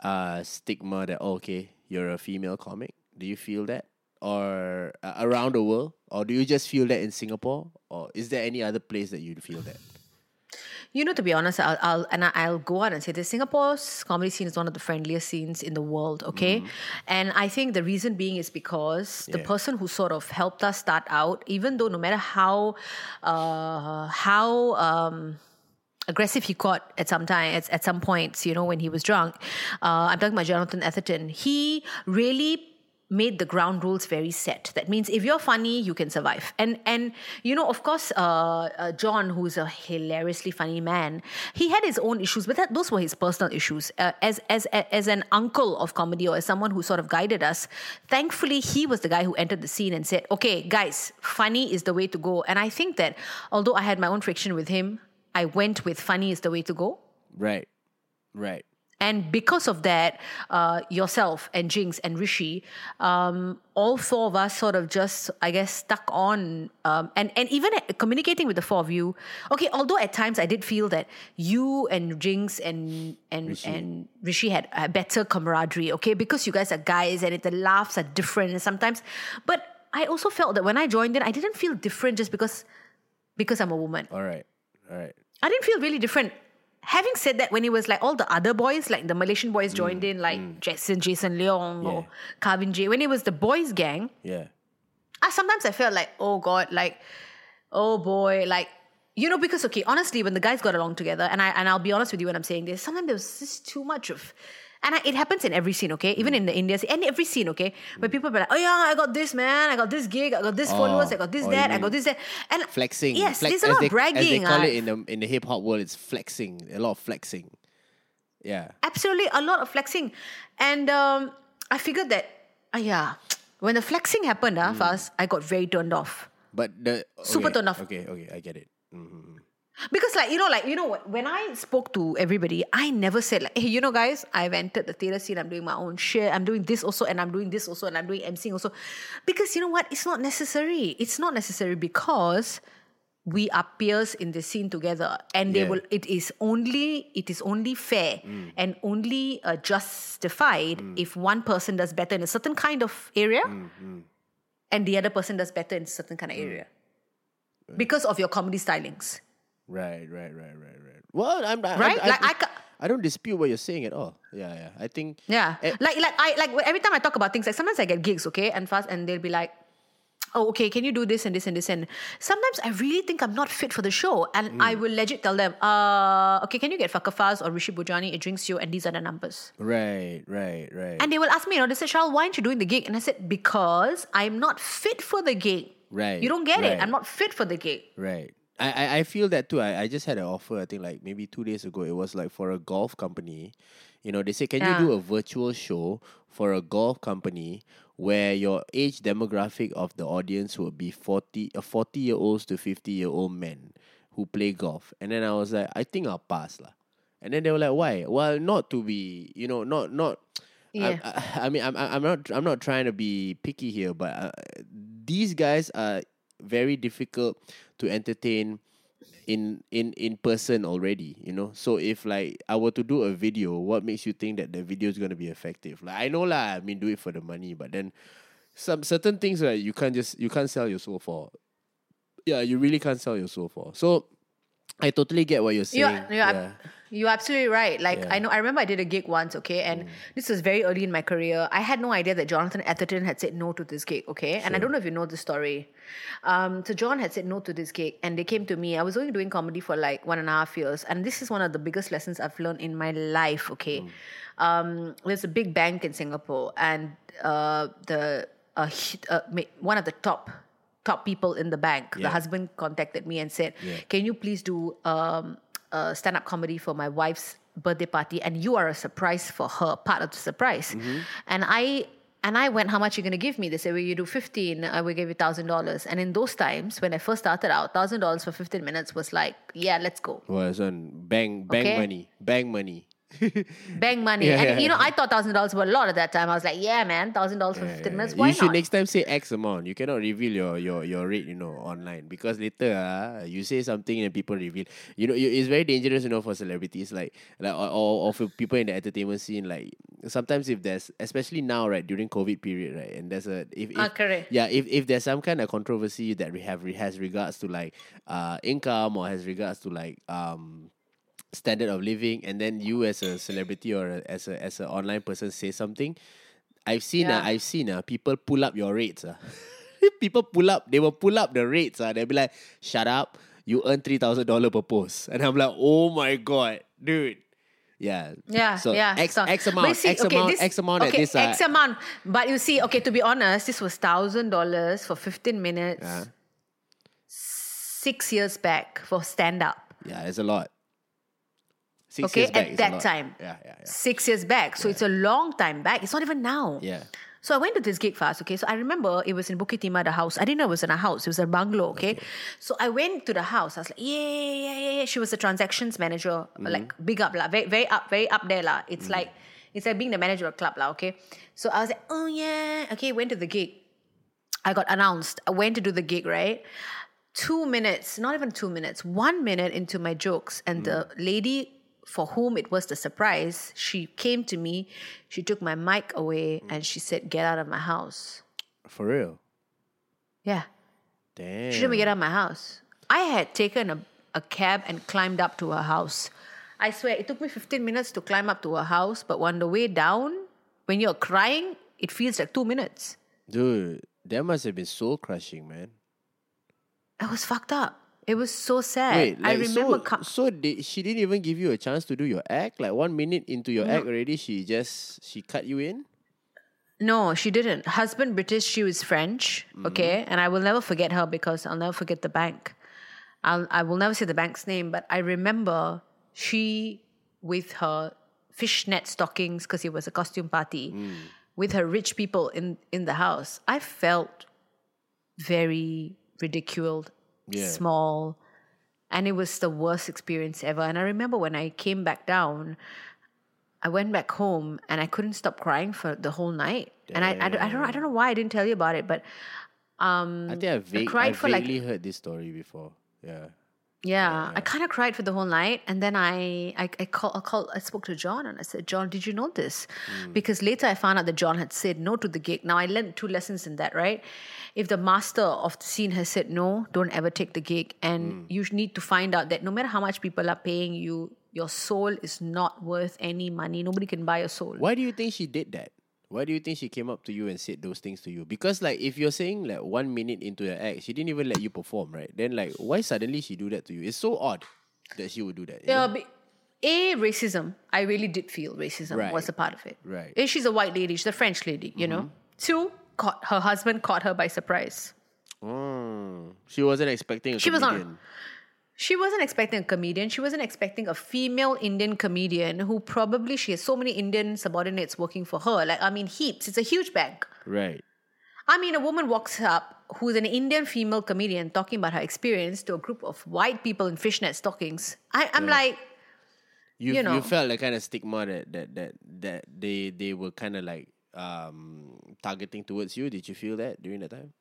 [0.00, 2.95] uh stigma that oh, okay you're a female comic?
[3.16, 3.87] Do you feel that?
[4.21, 5.92] Or uh, around the world?
[6.11, 7.71] Or do you just feel that in Singapore?
[7.88, 9.76] Or is there any other place that you feel that
[10.92, 14.04] You know, to be honest, I'll, I'll and I'll go out and say this: Singapore's
[14.04, 16.25] comedy scene is one of the friendliest scenes in the world.
[16.25, 16.62] Okay,
[17.07, 20.78] and I think the reason being is because the person who sort of helped us
[20.78, 22.75] start out, even though no matter how
[23.23, 25.38] uh, how um,
[26.09, 29.02] aggressive he got at some time at, at some points you know when he was
[29.02, 29.35] drunk
[29.83, 32.78] uh, i'm talking about jonathan atherton he really
[33.11, 34.73] made the ground rules very set.
[34.75, 36.53] That means if you're funny you can survive.
[36.59, 37.12] And and
[37.43, 41.23] you know of course uh, uh, john who's a hilariously funny man
[41.55, 43.91] he had his own issues but that, those were his personal issues.
[43.99, 47.43] Uh, as as as an uncle of comedy or as someone who sort of guided
[47.43, 47.69] us
[48.09, 51.85] thankfully he was the guy who entered the scene and said okay guys funny is
[51.85, 52.43] the way to go.
[52.43, 53.17] And i think that
[53.53, 55.00] although i had my own friction with him
[55.35, 56.99] I went with funny is the way to go.
[57.37, 57.69] right.
[58.35, 58.65] Right
[59.00, 60.19] And because of that,
[60.50, 62.64] uh, yourself and Jinx and Rishi,
[62.99, 66.71] um, all four of us sort of just, I guess, stuck on.
[66.85, 69.14] Um, and, and even communicating with the four of you,
[69.52, 73.69] okay, although at times I did feel that you and Jinx and and Rishi.
[73.71, 77.52] and Rishi had a better camaraderie, okay, because you guys are guys and it, the
[77.52, 79.02] laughs are different and sometimes.
[79.47, 79.62] But
[79.93, 82.64] I also felt that when I joined in, I didn't feel different just because
[83.37, 84.09] because I'm a woman.
[84.11, 84.45] all right
[84.90, 86.33] all right I didn't feel really different.
[86.83, 89.73] Having said that, when it was like all the other boys, like the Malaysian boys
[89.73, 90.21] mm, joined in, mm.
[90.21, 92.07] like Jackson, Jason Leong, or Yeah.
[92.41, 94.47] Kavin Jay, when it was the boys' gang, yeah
[95.23, 97.01] I sometimes I felt like, oh God, like,
[97.73, 98.69] oh boy, like,
[99.17, 101.81] you know, because okay, honestly, when the guys got along together, and I and I'll
[101.81, 104.33] be honest with you when I'm saying this, sometimes there was just too much of
[104.83, 106.13] and I, it happens in every scene, okay?
[106.13, 107.73] Even in the India scene, and every scene, okay?
[107.99, 109.71] Where people be like, oh yeah, I got this, man.
[109.71, 110.35] I got this gig.
[110.35, 111.13] I got this followers.
[111.13, 111.71] I got this, oh, that.
[111.71, 112.19] I got this, that.
[112.51, 113.17] And flexing.
[113.17, 114.19] Yes, flex, there's a lot they, of bragging.
[114.19, 116.69] As they call uh, it in the in the hip hop world, it's flexing.
[116.73, 117.51] A lot of flexing.
[118.45, 118.71] Yeah.
[118.83, 120.13] absolutely a lot of flexing.
[120.59, 121.33] And um,
[121.71, 122.27] I figured that,
[122.75, 123.15] uh, yeah,
[123.61, 126.31] when the flexing happened, uh, first, I got very turned off.
[126.55, 127.83] But the Super turned off.
[127.83, 128.69] Okay, okay, I get it.
[128.93, 129.38] hmm
[129.93, 133.43] Because, like, you know, like, you know, when I spoke to everybody, I never said,
[133.43, 135.39] like, hey, you know, guys, I've entered the theater scene.
[135.39, 136.33] I'm doing my own shit.
[136.33, 138.73] I'm doing this also, and I'm doing this also, and I'm doing emceeing also.
[139.27, 139.87] Because, you know what?
[139.91, 140.97] It's not necessary.
[140.99, 142.61] It's not necessary because
[143.25, 145.69] we are peers in the scene together and they Yeah.
[145.69, 148.53] will it is only it is only fair mm.
[148.57, 150.95] and only uh, justified mm.
[150.97, 154.03] if one person does better in a certain kind of area mm,
[154.73, 156.67] and the other person does better in a certain kind of area
[157.77, 159.21] because of your comedy stylings
[159.69, 161.03] Right, right, right, right, right.
[161.13, 161.99] Well, I'm I, Right?
[162.03, 164.17] I, Like, I, I ca- I don't dispute what you're saying at all.
[164.33, 164.71] Yeah, yeah.
[164.79, 165.19] I think.
[165.27, 165.57] Yeah.
[165.63, 168.03] Eh, like like I like every time I talk about things, like sometimes I get
[168.03, 169.53] gigs, okay, and fast and they'll be like,
[170.35, 171.71] Oh, okay, can you do this and this and this?
[171.73, 171.87] And
[172.21, 174.29] sometimes I really think I'm not fit for the show.
[174.35, 178.13] And I will legit tell them, uh, okay, can you get Fakafaz or Rishi Budhrani?
[178.13, 179.53] It drinks you, and these are the numbers.
[179.57, 181.01] Right, right, right.
[181.01, 182.67] And they will ask me, you know, they said, Charles, why aren't you doing the
[182.69, 182.85] gig?
[182.87, 185.73] And I said, because I'm not fit for the gig.
[185.91, 186.77] Right, You don't get it.
[186.83, 187.81] I'm not fit for the gig.
[187.97, 188.35] Right.
[188.61, 189.61] I, I, feel that too.
[189.61, 191.83] I, I just had an offer, I think like maybe two days ago.
[191.83, 193.53] It was like for a golf company.
[194.03, 194.81] You know, they say, Can Yeah.
[194.81, 197.62] you do a virtual show for a golf company
[197.97, 202.57] where your age demographic of the audience would be 40 uh, 40 year olds to
[202.57, 203.73] 50 year old men
[204.12, 204.93] who play golf.
[205.00, 206.71] And then I was like, I think I'll pass lah.
[207.23, 208.05] And then they were like, why?
[208.07, 210.19] Well, not to be, you know, not not.
[210.73, 210.99] Yeah.
[211.03, 214.12] I, I, I mean, I'm I'm not I'm not trying to be picky here, but
[214.12, 214.31] uh,
[215.07, 216.03] these guys are
[216.42, 217.38] very difficult
[217.78, 218.59] to entertain
[219.26, 221.50] in in in person already you know?
[221.52, 224.62] So if like i were to do a video what makes you think that the
[224.62, 225.83] video is going to be effective?
[225.83, 227.92] Like i know lah i mean do it for the money but then
[228.54, 231.30] some certain things that you can't just you can't sell your soul for.
[232.26, 233.73] Yeah you really can't sell your soul for.
[233.75, 234.07] So
[234.80, 236.09] i totally get what you're saying.
[236.09, 236.52] You're, you're, yeah.
[236.90, 237.80] You're absolutely right.
[237.80, 238.14] Like Yeah.
[238.14, 240.85] I know, I remember I did a gig once, okay, and this was very early
[240.85, 241.49] in my career.
[241.52, 244.57] I had no idea that Jonathan Atherton had said no to this gig, okay, and
[244.57, 245.68] I don't know if you know the story.
[246.25, 248.76] Um, so John had said no to this gig, and they came to me.
[248.78, 251.30] I was only doing comedy for like one and a half years, and this is
[251.30, 253.50] one of the biggest lessons I've learned in my life.
[253.50, 253.85] Okay,
[254.38, 256.92] um, there's a big bank in Singapore, and
[257.23, 258.71] uh, the uh,
[259.11, 259.21] uh,
[259.61, 260.30] one of the top
[260.85, 263.76] top people in the bank, the husband contacted me and said, Yeah.
[263.88, 265.37] "Can you please do um,
[265.73, 269.77] a stand-up comedy for my wife's birthday party, and you are a surprise for her,
[269.77, 270.99] part of the surprise." Mm-hmm.
[271.27, 271.87] And I
[272.25, 273.95] and I went, "How much are you going to give me?" They said, "Well, you
[273.95, 277.23] do fifteen, I will give you thousand dollars." And in those times, when I first
[277.23, 280.91] started out, thousand dollars for fifteen minutes was like, "Yeah, let's go." well this one
[281.07, 281.79] bang bang Okay.
[281.79, 282.88] money bang money
[283.79, 284.27] Bang money.
[284.27, 284.59] Yeah, and yeah.
[284.59, 286.29] you know, I thought thousand dollars were a lot at that time.
[286.29, 288.15] I was like, yeah, man, thousand dollars for fifteen minutes.
[288.15, 288.55] Why you should not?
[288.55, 289.67] next time say X amount.
[289.67, 293.62] You cannot reveal your your your rate, you know, online because later ah, you say
[293.62, 294.67] something and people reveal.
[294.97, 298.15] You know, you, it's very dangerous, you know, for celebrities like like or, or, or
[298.15, 299.49] for people in the entertainment scene.
[299.49, 299.75] Like
[300.07, 303.79] sometimes if there's, especially now, right during COVID period, right, and there's a if, if
[303.79, 303.91] Ah,
[304.31, 307.75] yeah, if if there's some kind of controversy that we have has regards to like
[308.07, 310.71] uh income or has regards to like um
[311.33, 314.67] standard of living and then you as a celebrity or a, as a as an
[314.67, 315.95] online person say something
[316.67, 317.19] i've seen Yeah.
[317.21, 319.15] uh, i've seen uh, people pull up your rates uh.
[320.01, 321.93] people pull up they will pull up the rates uh.
[321.93, 326.17] they'll be like shut up you earn $3000 per post and i'm like oh my
[326.17, 327.19] god dude
[327.79, 328.97] yeah Yeah, so yeah.
[328.99, 331.19] x, so- x amount see, x okay, amount this- x amount okay, at this uh,
[331.31, 331.79] X amount.
[332.05, 335.87] But you see, okay, to be honest, this was thousand dollars for fifteen minutes.
[337.07, 339.59] Six years back for stand up.
[339.87, 340.51] yeah it's a lot
[341.88, 343.14] Six Okay, years back at that time.
[343.18, 344.57] yeah yeah yeah Six years back.
[344.57, 345.83] So it's a long time back.
[345.83, 346.61] It's not even now.
[346.62, 346.85] yeah
[347.20, 348.37] So I went to this gig fast, okay?
[348.37, 350.18] So I remember it was in Bukit Timah, the house.
[350.18, 351.07] I didn't know it was in a house.
[351.07, 351.98] It was a bungalow, okay?
[352.38, 353.59] So I went to the house.
[353.59, 354.85] I was like, yeah, yeah, yeah, yeah.
[354.85, 356.46] She was the transactions manager, mm-hmm.
[356.46, 358.62] like big up, lah, very, very up, very up there, lah.
[358.68, 358.92] It's mm-hmm.
[358.92, 359.11] like,
[359.53, 360.96] it's like being the manager of a club, lah, okay?
[361.35, 363.66] So I was like, oh yeah, okay, went to the gig.
[364.44, 365.20] I got announced.
[365.27, 366.42] I went to do the gig, right?
[367.14, 371.05] Two minutes, not even two minutes, one minute into my jokes, and the mm.
[371.05, 371.58] lady
[371.88, 374.68] for whom it was the surprise, she came to me,
[375.09, 378.22] she took my mic away, and she said, Get out of my house.
[378.68, 379.18] for real
[380.22, 380.42] Yeah.
[381.16, 382.61] damn She told me, Get out of my house.
[382.90, 383.79] I had taken a,
[384.14, 386.11] a cab and climbed up to her house.
[386.61, 389.38] I swear, it took me 15 minutes to climb up to her house, but on
[389.38, 390.12] the way down,
[390.66, 392.96] when you're crying, it feels like two minutes.
[393.31, 395.68] dude that must have been soul crushing man
[397.01, 397.79] I was fucked up.
[398.09, 398.97] It was so sad.
[398.97, 399.77] Wait, I remember.
[399.77, 402.59] so, com- so did, she didn't even give you a chance to do your act.
[402.59, 405.85] Like one minute into your act already, she just she cut you in.
[406.81, 407.66] no, she didn't.
[407.66, 409.47] Husband British, she was French.
[409.53, 409.66] Mm-hmm.
[409.66, 412.55] Okay, and I will never forget her because I'll never forget the bank.
[413.23, 415.83] I'll I will never say the bank's name, but I remember
[416.14, 416.83] she
[417.21, 417.92] with her
[418.33, 420.94] fishnet stockings because it was a costume party Mm.
[421.35, 423.40] with her rich people in in the house.
[423.47, 424.25] I felt
[425.18, 426.90] very ridiculed,
[427.31, 427.47] Yeah.
[427.49, 428.17] small,
[428.91, 430.62] and it was the worst experience ever.
[430.62, 432.57] And I remember when I came back down,
[433.62, 436.73] I went back home and I couldn't stop crying for the whole night.
[436.95, 438.77] And I, I, don't- I don't I don't know why I didn't tell you about
[438.77, 439.03] it, but
[439.79, 442.73] um, I think I, vague, I cried for, like- heard this story before.
[443.03, 443.27] Yeah.
[443.85, 445.62] Yeah, I kind of cried for the whole night.
[445.69, 448.67] And then I I I call, I called I spoke to John and I said,
[448.67, 449.69] John, did you know this?
[450.03, 450.12] Mm.
[450.12, 452.45] Because later I found out that John had said no to the gig.
[452.45, 454.03] Now I learned two lessons in that, right?
[454.57, 457.75] If the master of the scene has said no, don't ever take the gig.
[457.81, 458.27] And mm.
[458.29, 461.49] you need to find out that no matter how much people are paying you, your
[461.49, 463.62] soul is not worth any money.
[463.62, 464.57] Nobody can buy your soul.
[464.59, 465.71] Why do you think she did that?
[466.11, 468.25] Why do you think she came up to you and said those things to you?
[468.25, 471.40] Because like if you're saying like one minute into the act, she didn't even let
[471.40, 472.11] you perform, right?
[472.16, 473.83] Then like why suddenly she do that to you?
[473.87, 474.44] It's so odd
[474.97, 475.62] that she would do that.
[475.66, 476.07] Yeah, be-
[476.62, 477.55] a racism.
[477.73, 479.12] I really did feel racism Right.
[479.12, 479.77] was a part of it.
[479.85, 480.12] Right.
[480.16, 480.97] A, she's a white lady.
[480.97, 481.75] She's a French lady.
[481.77, 482.11] You know.
[482.38, 484.94] Two, caught her husband caught her by surprise.
[485.42, 486.33] Mm.
[486.47, 487.99] She wasn't expecting a She was on- comedian.
[488.81, 490.09] She wasn't expecting a comedian.
[490.09, 494.97] She wasn't expecting a female Indian comedian who probably she has so many Indian subordinates
[494.97, 495.67] working for her.
[495.67, 496.47] Like, I mean, heaps.
[496.47, 497.27] It's a huge bank.
[497.45, 497.83] Right.
[498.47, 502.62] I mean, a woman walks up who's an Indian female comedian talking about her experience
[502.71, 504.97] to a group of white people in fishnet stockings.
[505.12, 505.77] I, I'm like,
[506.79, 510.31] You You you, felt the kind of stigma that that that that they they were
[510.31, 513.11] kind of like um targeting towards you.
[513.11, 514.33] Did you feel that during that time?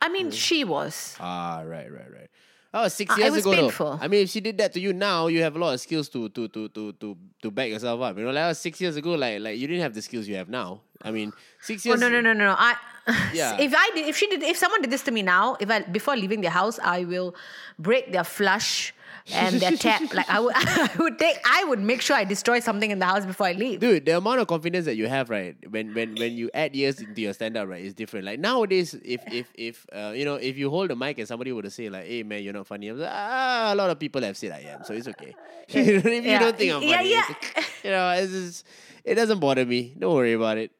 [0.00, 1.16] I mean, she was.
[1.20, 2.30] Ah, right, right, right.
[2.74, 3.70] Oh, six Uh, it years was ago.
[3.70, 3.98] though.
[4.00, 6.08] I mean, if she did that to you now, you have a lot of skills
[6.10, 8.16] to to to to to to back yourself up.
[8.16, 10.48] You know, like six years ago, like like you didn't have the skills you have
[10.48, 10.80] now.
[11.02, 12.00] I mean, six years.
[12.00, 12.54] no no no no no!
[12.58, 12.76] I
[13.34, 13.58] Yeah.
[13.60, 15.80] if I did if she did if someone did this to me now, if I
[15.82, 17.34] before leaving their house, I will
[17.78, 18.94] break their flush
[19.32, 20.12] and their tap.
[20.14, 23.06] Like I would I would take I would make sure I destroy something in the
[23.06, 23.80] house before I leave.
[23.80, 25.56] Dude, the amount of confidence that you have, right?
[25.70, 28.26] When when when you add years into your stand up, right, is different.
[28.26, 31.52] Like nowadays, if if if uh, you know, if you hold the mic and somebody
[31.52, 33.98] were to say like, "Hey man, you're not funny," I'm like, ah, a lot of
[33.98, 35.34] people have said I am, so it's okay.
[35.68, 36.38] if you Yeah.
[36.40, 37.22] don't think I'm funny, yeah.
[37.30, 38.66] it's- you know, it's just,
[39.04, 39.94] it doesn't bother me.
[39.98, 40.70] Don't worry about it.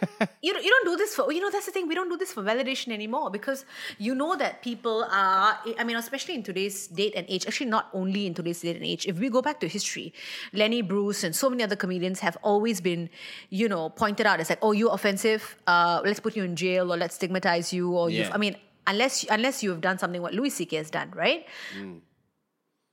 [0.42, 1.88] you don't, you don't do this for you know that's the thing.
[1.88, 3.64] We don't do this for validation anymore because
[3.98, 7.88] you know that people are i mean especially in today's date and age actually not
[7.92, 9.06] only in today's date and age.
[9.06, 10.12] If we go back to history
[10.52, 13.10] lenny bruce and so many other comedians have always been
[13.50, 15.56] you know pointed out as like oh you're offensive.
[15.66, 19.24] Uh, let's put you in jail or let's stigmatize you or you've i mean unless
[19.30, 21.46] unless you have done something what louis ck has done right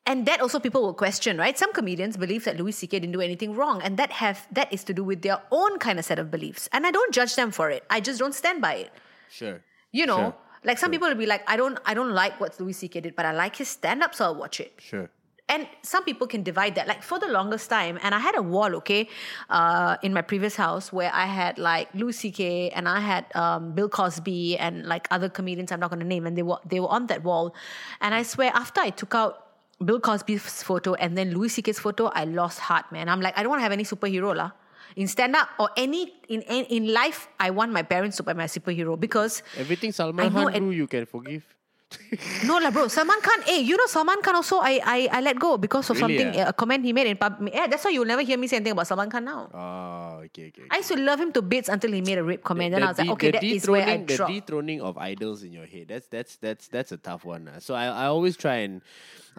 [0.08, 1.56] and that also people will question, right?
[1.60, 3.00] Some comedians believe that Louis C.K.
[3.02, 6.00] didn't do anything wrong, and that have that is to do with their own kind
[6.00, 6.70] of set of beliefs.
[6.74, 7.84] And I don't judge them for it.
[7.90, 8.92] I just don't stand by it.
[9.30, 9.62] sure.
[9.92, 10.36] You know, Sure.
[10.64, 13.02] like some people will be like, I don't, I don't like what Louis C.K.
[13.02, 14.74] did, but I like his stand-up, so I'll watch it.
[14.80, 15.10] Sure.
[15.50, 16.88] And some people can divide that.
[16.90, 19.08] Like for the longest time, and I had a wall, okay,
[19.50, 22.70] uh, in my previous house where I had like Louis C.K.
[22.72, 26.28] and I had um, Bill Cosby and like other comedians I'm not going to name,
[26.28, 27.56] and they were they were on that wall.
[28.02, 29.47] And I swear, after I took out
[29.84, 33.10] Bill Cosby's photo and then Louis C.K.'s photo, I lost heart, man.
[33.10, 34.52] I'm like, I don't want to have any superhero lah.
[34.96, 38.34] In stand up or any in, in in life, I want my parents to be
[38.34, 41.46] my superhero because Everything Salman Khan do, you can forgive.
[42.44, 42.88] No lah, bro.
[42.88, 44.60] Salman Khan, eh, you know Salman Khan also.
[44.60, 46.50] I I, I let go because of Really, something ah?
[46.50, 47.40] a comment he made in pub.
[47.48, 49.48] Yeah, that's why you'll never hear me say anything about Salman Khan now.
[49.54, 50.68] Oh, okay, okay.
[50.72, 52.72] I used to love him to bits until he made a rape comment.
[52.76, 54.32] then I was like, de- okay, that is where I the dropped.
[54.34, 55.88] dethroning of idols in your head.
[55.88, 57.46] That's that's that's that's a tough one.
[57.48, 57.60] lah.
[57.60, 58.82] So I I always try and,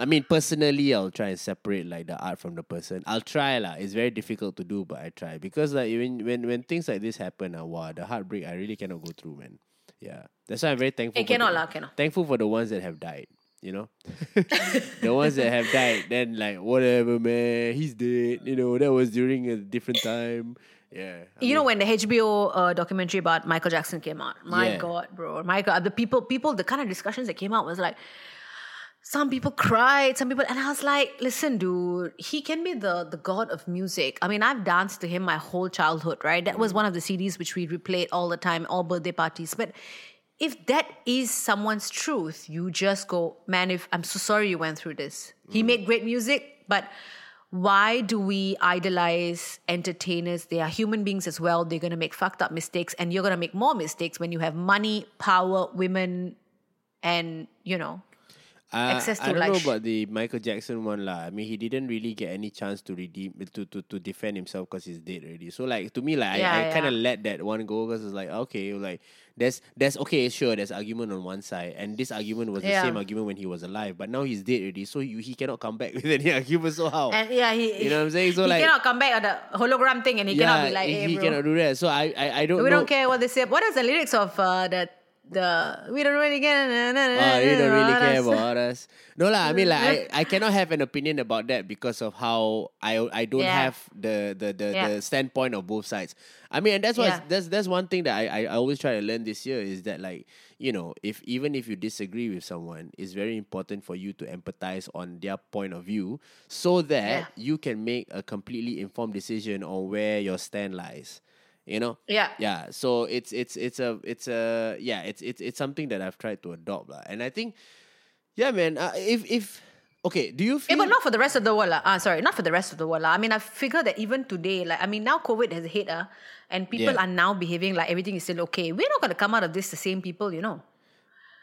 [0.00, 3.04] I mean personally I'll try and separate like the art from the person.
[3.06, 3.76] I'll try lah.
[3.76, 7.02] It's very difficult to do, but I try because like when when when things like
[7.04, 9.58] this happen, uh, wow, the heartbreak I really cannot go through, man.
[10.00, 11.22] Yeah, that's why I'm very thankful.
[11.22, 11.96] For cannot the- lah, cannot.
[11.96, 13.26] Thankful for the ones that have died.
[13.61, 13.88] You know,
[15.02, 16.04] the ones that have died.
[16.08, 17.74] Then like whatever, man.
[17.74, 18.40] He's dead.
[18.44, 20.56] You know that was during a different time.
[20.92, 21.24] Yeah.
[21.24, 24.68] I you mean- know when the HBO uh, documentary about Michael Jackson came out, my
[24.70, 24.76] Yeah.
[24.78, 27.78] God, bro, my God, the people, people, the kind of discussions that came out was
[27.78, 27.96] like,
[29.11, 33.09] some people cried, some people, and I was like, listen, dude, he can be the
[33.11, 34.18] the god of music.
[34.21, 36.44] I mean, I've danced to him my whole childhood, right?
[36.44, 36.81] That was mm.
[36.81, 39.55] one of the CDs which we replayed all the time, all birthday parties.
[39.55, 39.73] But
[40.38, 44.77] if that is someone's truth, you just go, man, if I'm so sorry you went
[44.79, 45.33] through this.
[45.49, 45.66] He mm.
[45.68, 46.85] made great music, but
[47.49, 50.44] why do we idolize entertainers?
[50.53, 51.64] They are human beings as well.
[51.64, 54.33] They're going to make fucked up mistakes, and you're going to make more mistakes when
[54.33, 56.37] you have money, power, women,
[57.03, 58.03] and you know.
[58.70, 61.20] Uh, access I to, don't like, know about the Michael Jackson one lah.
[61.24, 64.68] I mean, he didn't really get any chance to redeem to to, to defend himself
[64.68, 65.48] because he's dead already.
[65.48, 68.04] So like to me, like Yeah, I, I kind of let that one go because
[68.04, 69.00] it's like okay, like
[69.38, 72.96] there's there's okay, sure, there's argument on one side, and this argument was the same
[72.98, 75.78] argument when he was alive, but now he's dead already, so you, he cannot come
[75.78, 76.74] back with any argument.
[76.74, 77.09] So how?
[77.11, 78.33] And yeah, he You know what I'm saying?
[78.35, 80.88] So, he like- cannot come back on the hologram thing, and he cannot be like,
[80.88, 81.78] he, hey, he bro, cannot do that.
[81.78, 82.83] So I I, I don't we know.
[82.85, 83.44] don't care what they say.
[83.46, 84.90] What is the lyrics of uh, the
[85.30, 86.68] the we don't really care.
[87.16, 88.88] Oh, ah, you don't really care about us.
[89.16, 92.14] No lah, I mean like I, I cannot have an opinion about that because of
[92.14, 93.68] how I I don't Yeah.
[93.68, 94.88] have the the the, Yeah.
[94.88, 96.14] the standpoint of both sides.
[96.50, 97.20] I mean, and that's why Yeah.
[97.28, 99.82] that's that's one thing that I, I I always try to learn this year is
[99.84, 103.96] that like you know if even if you disagree with someone, it's very important for
[103.96, 108.80] you to empathize on their point of view so that you can make a completely
[108.80, 111.20] informed decision on where your stand lies.
[111.68, 111.98] You know.
[112.09, 112.33] Yeah.
[112.40, 112.72] Yeah.
[112.72, 116.40] So it's it's it's a it's a yeah it's it's it's something that I've tried
[116.48, 117.04] to adopt lah.
[117.04, 117.54] And I think
[118.35, 118.78] yeah, man.
[118.81, 119.61] Uh, if if
[120.09, 121.68] okay, do you Yeah, but not for the rest of the world.
[121.68, 121.83] lah.
[121.85, 123.02] Ah, sorry, not for the rest of the world.
[123.04, 123.12] lah.
[123.12, 126.07] I mean, I figure that even today, like, I mean, now COVID has hit, uh,
[126.48, 127.02] and people Yeah.
[127.04, 128.72] are now behaving like everything is still okay.
[128.72, 130.62] We're not going to come out of this the same people, you know.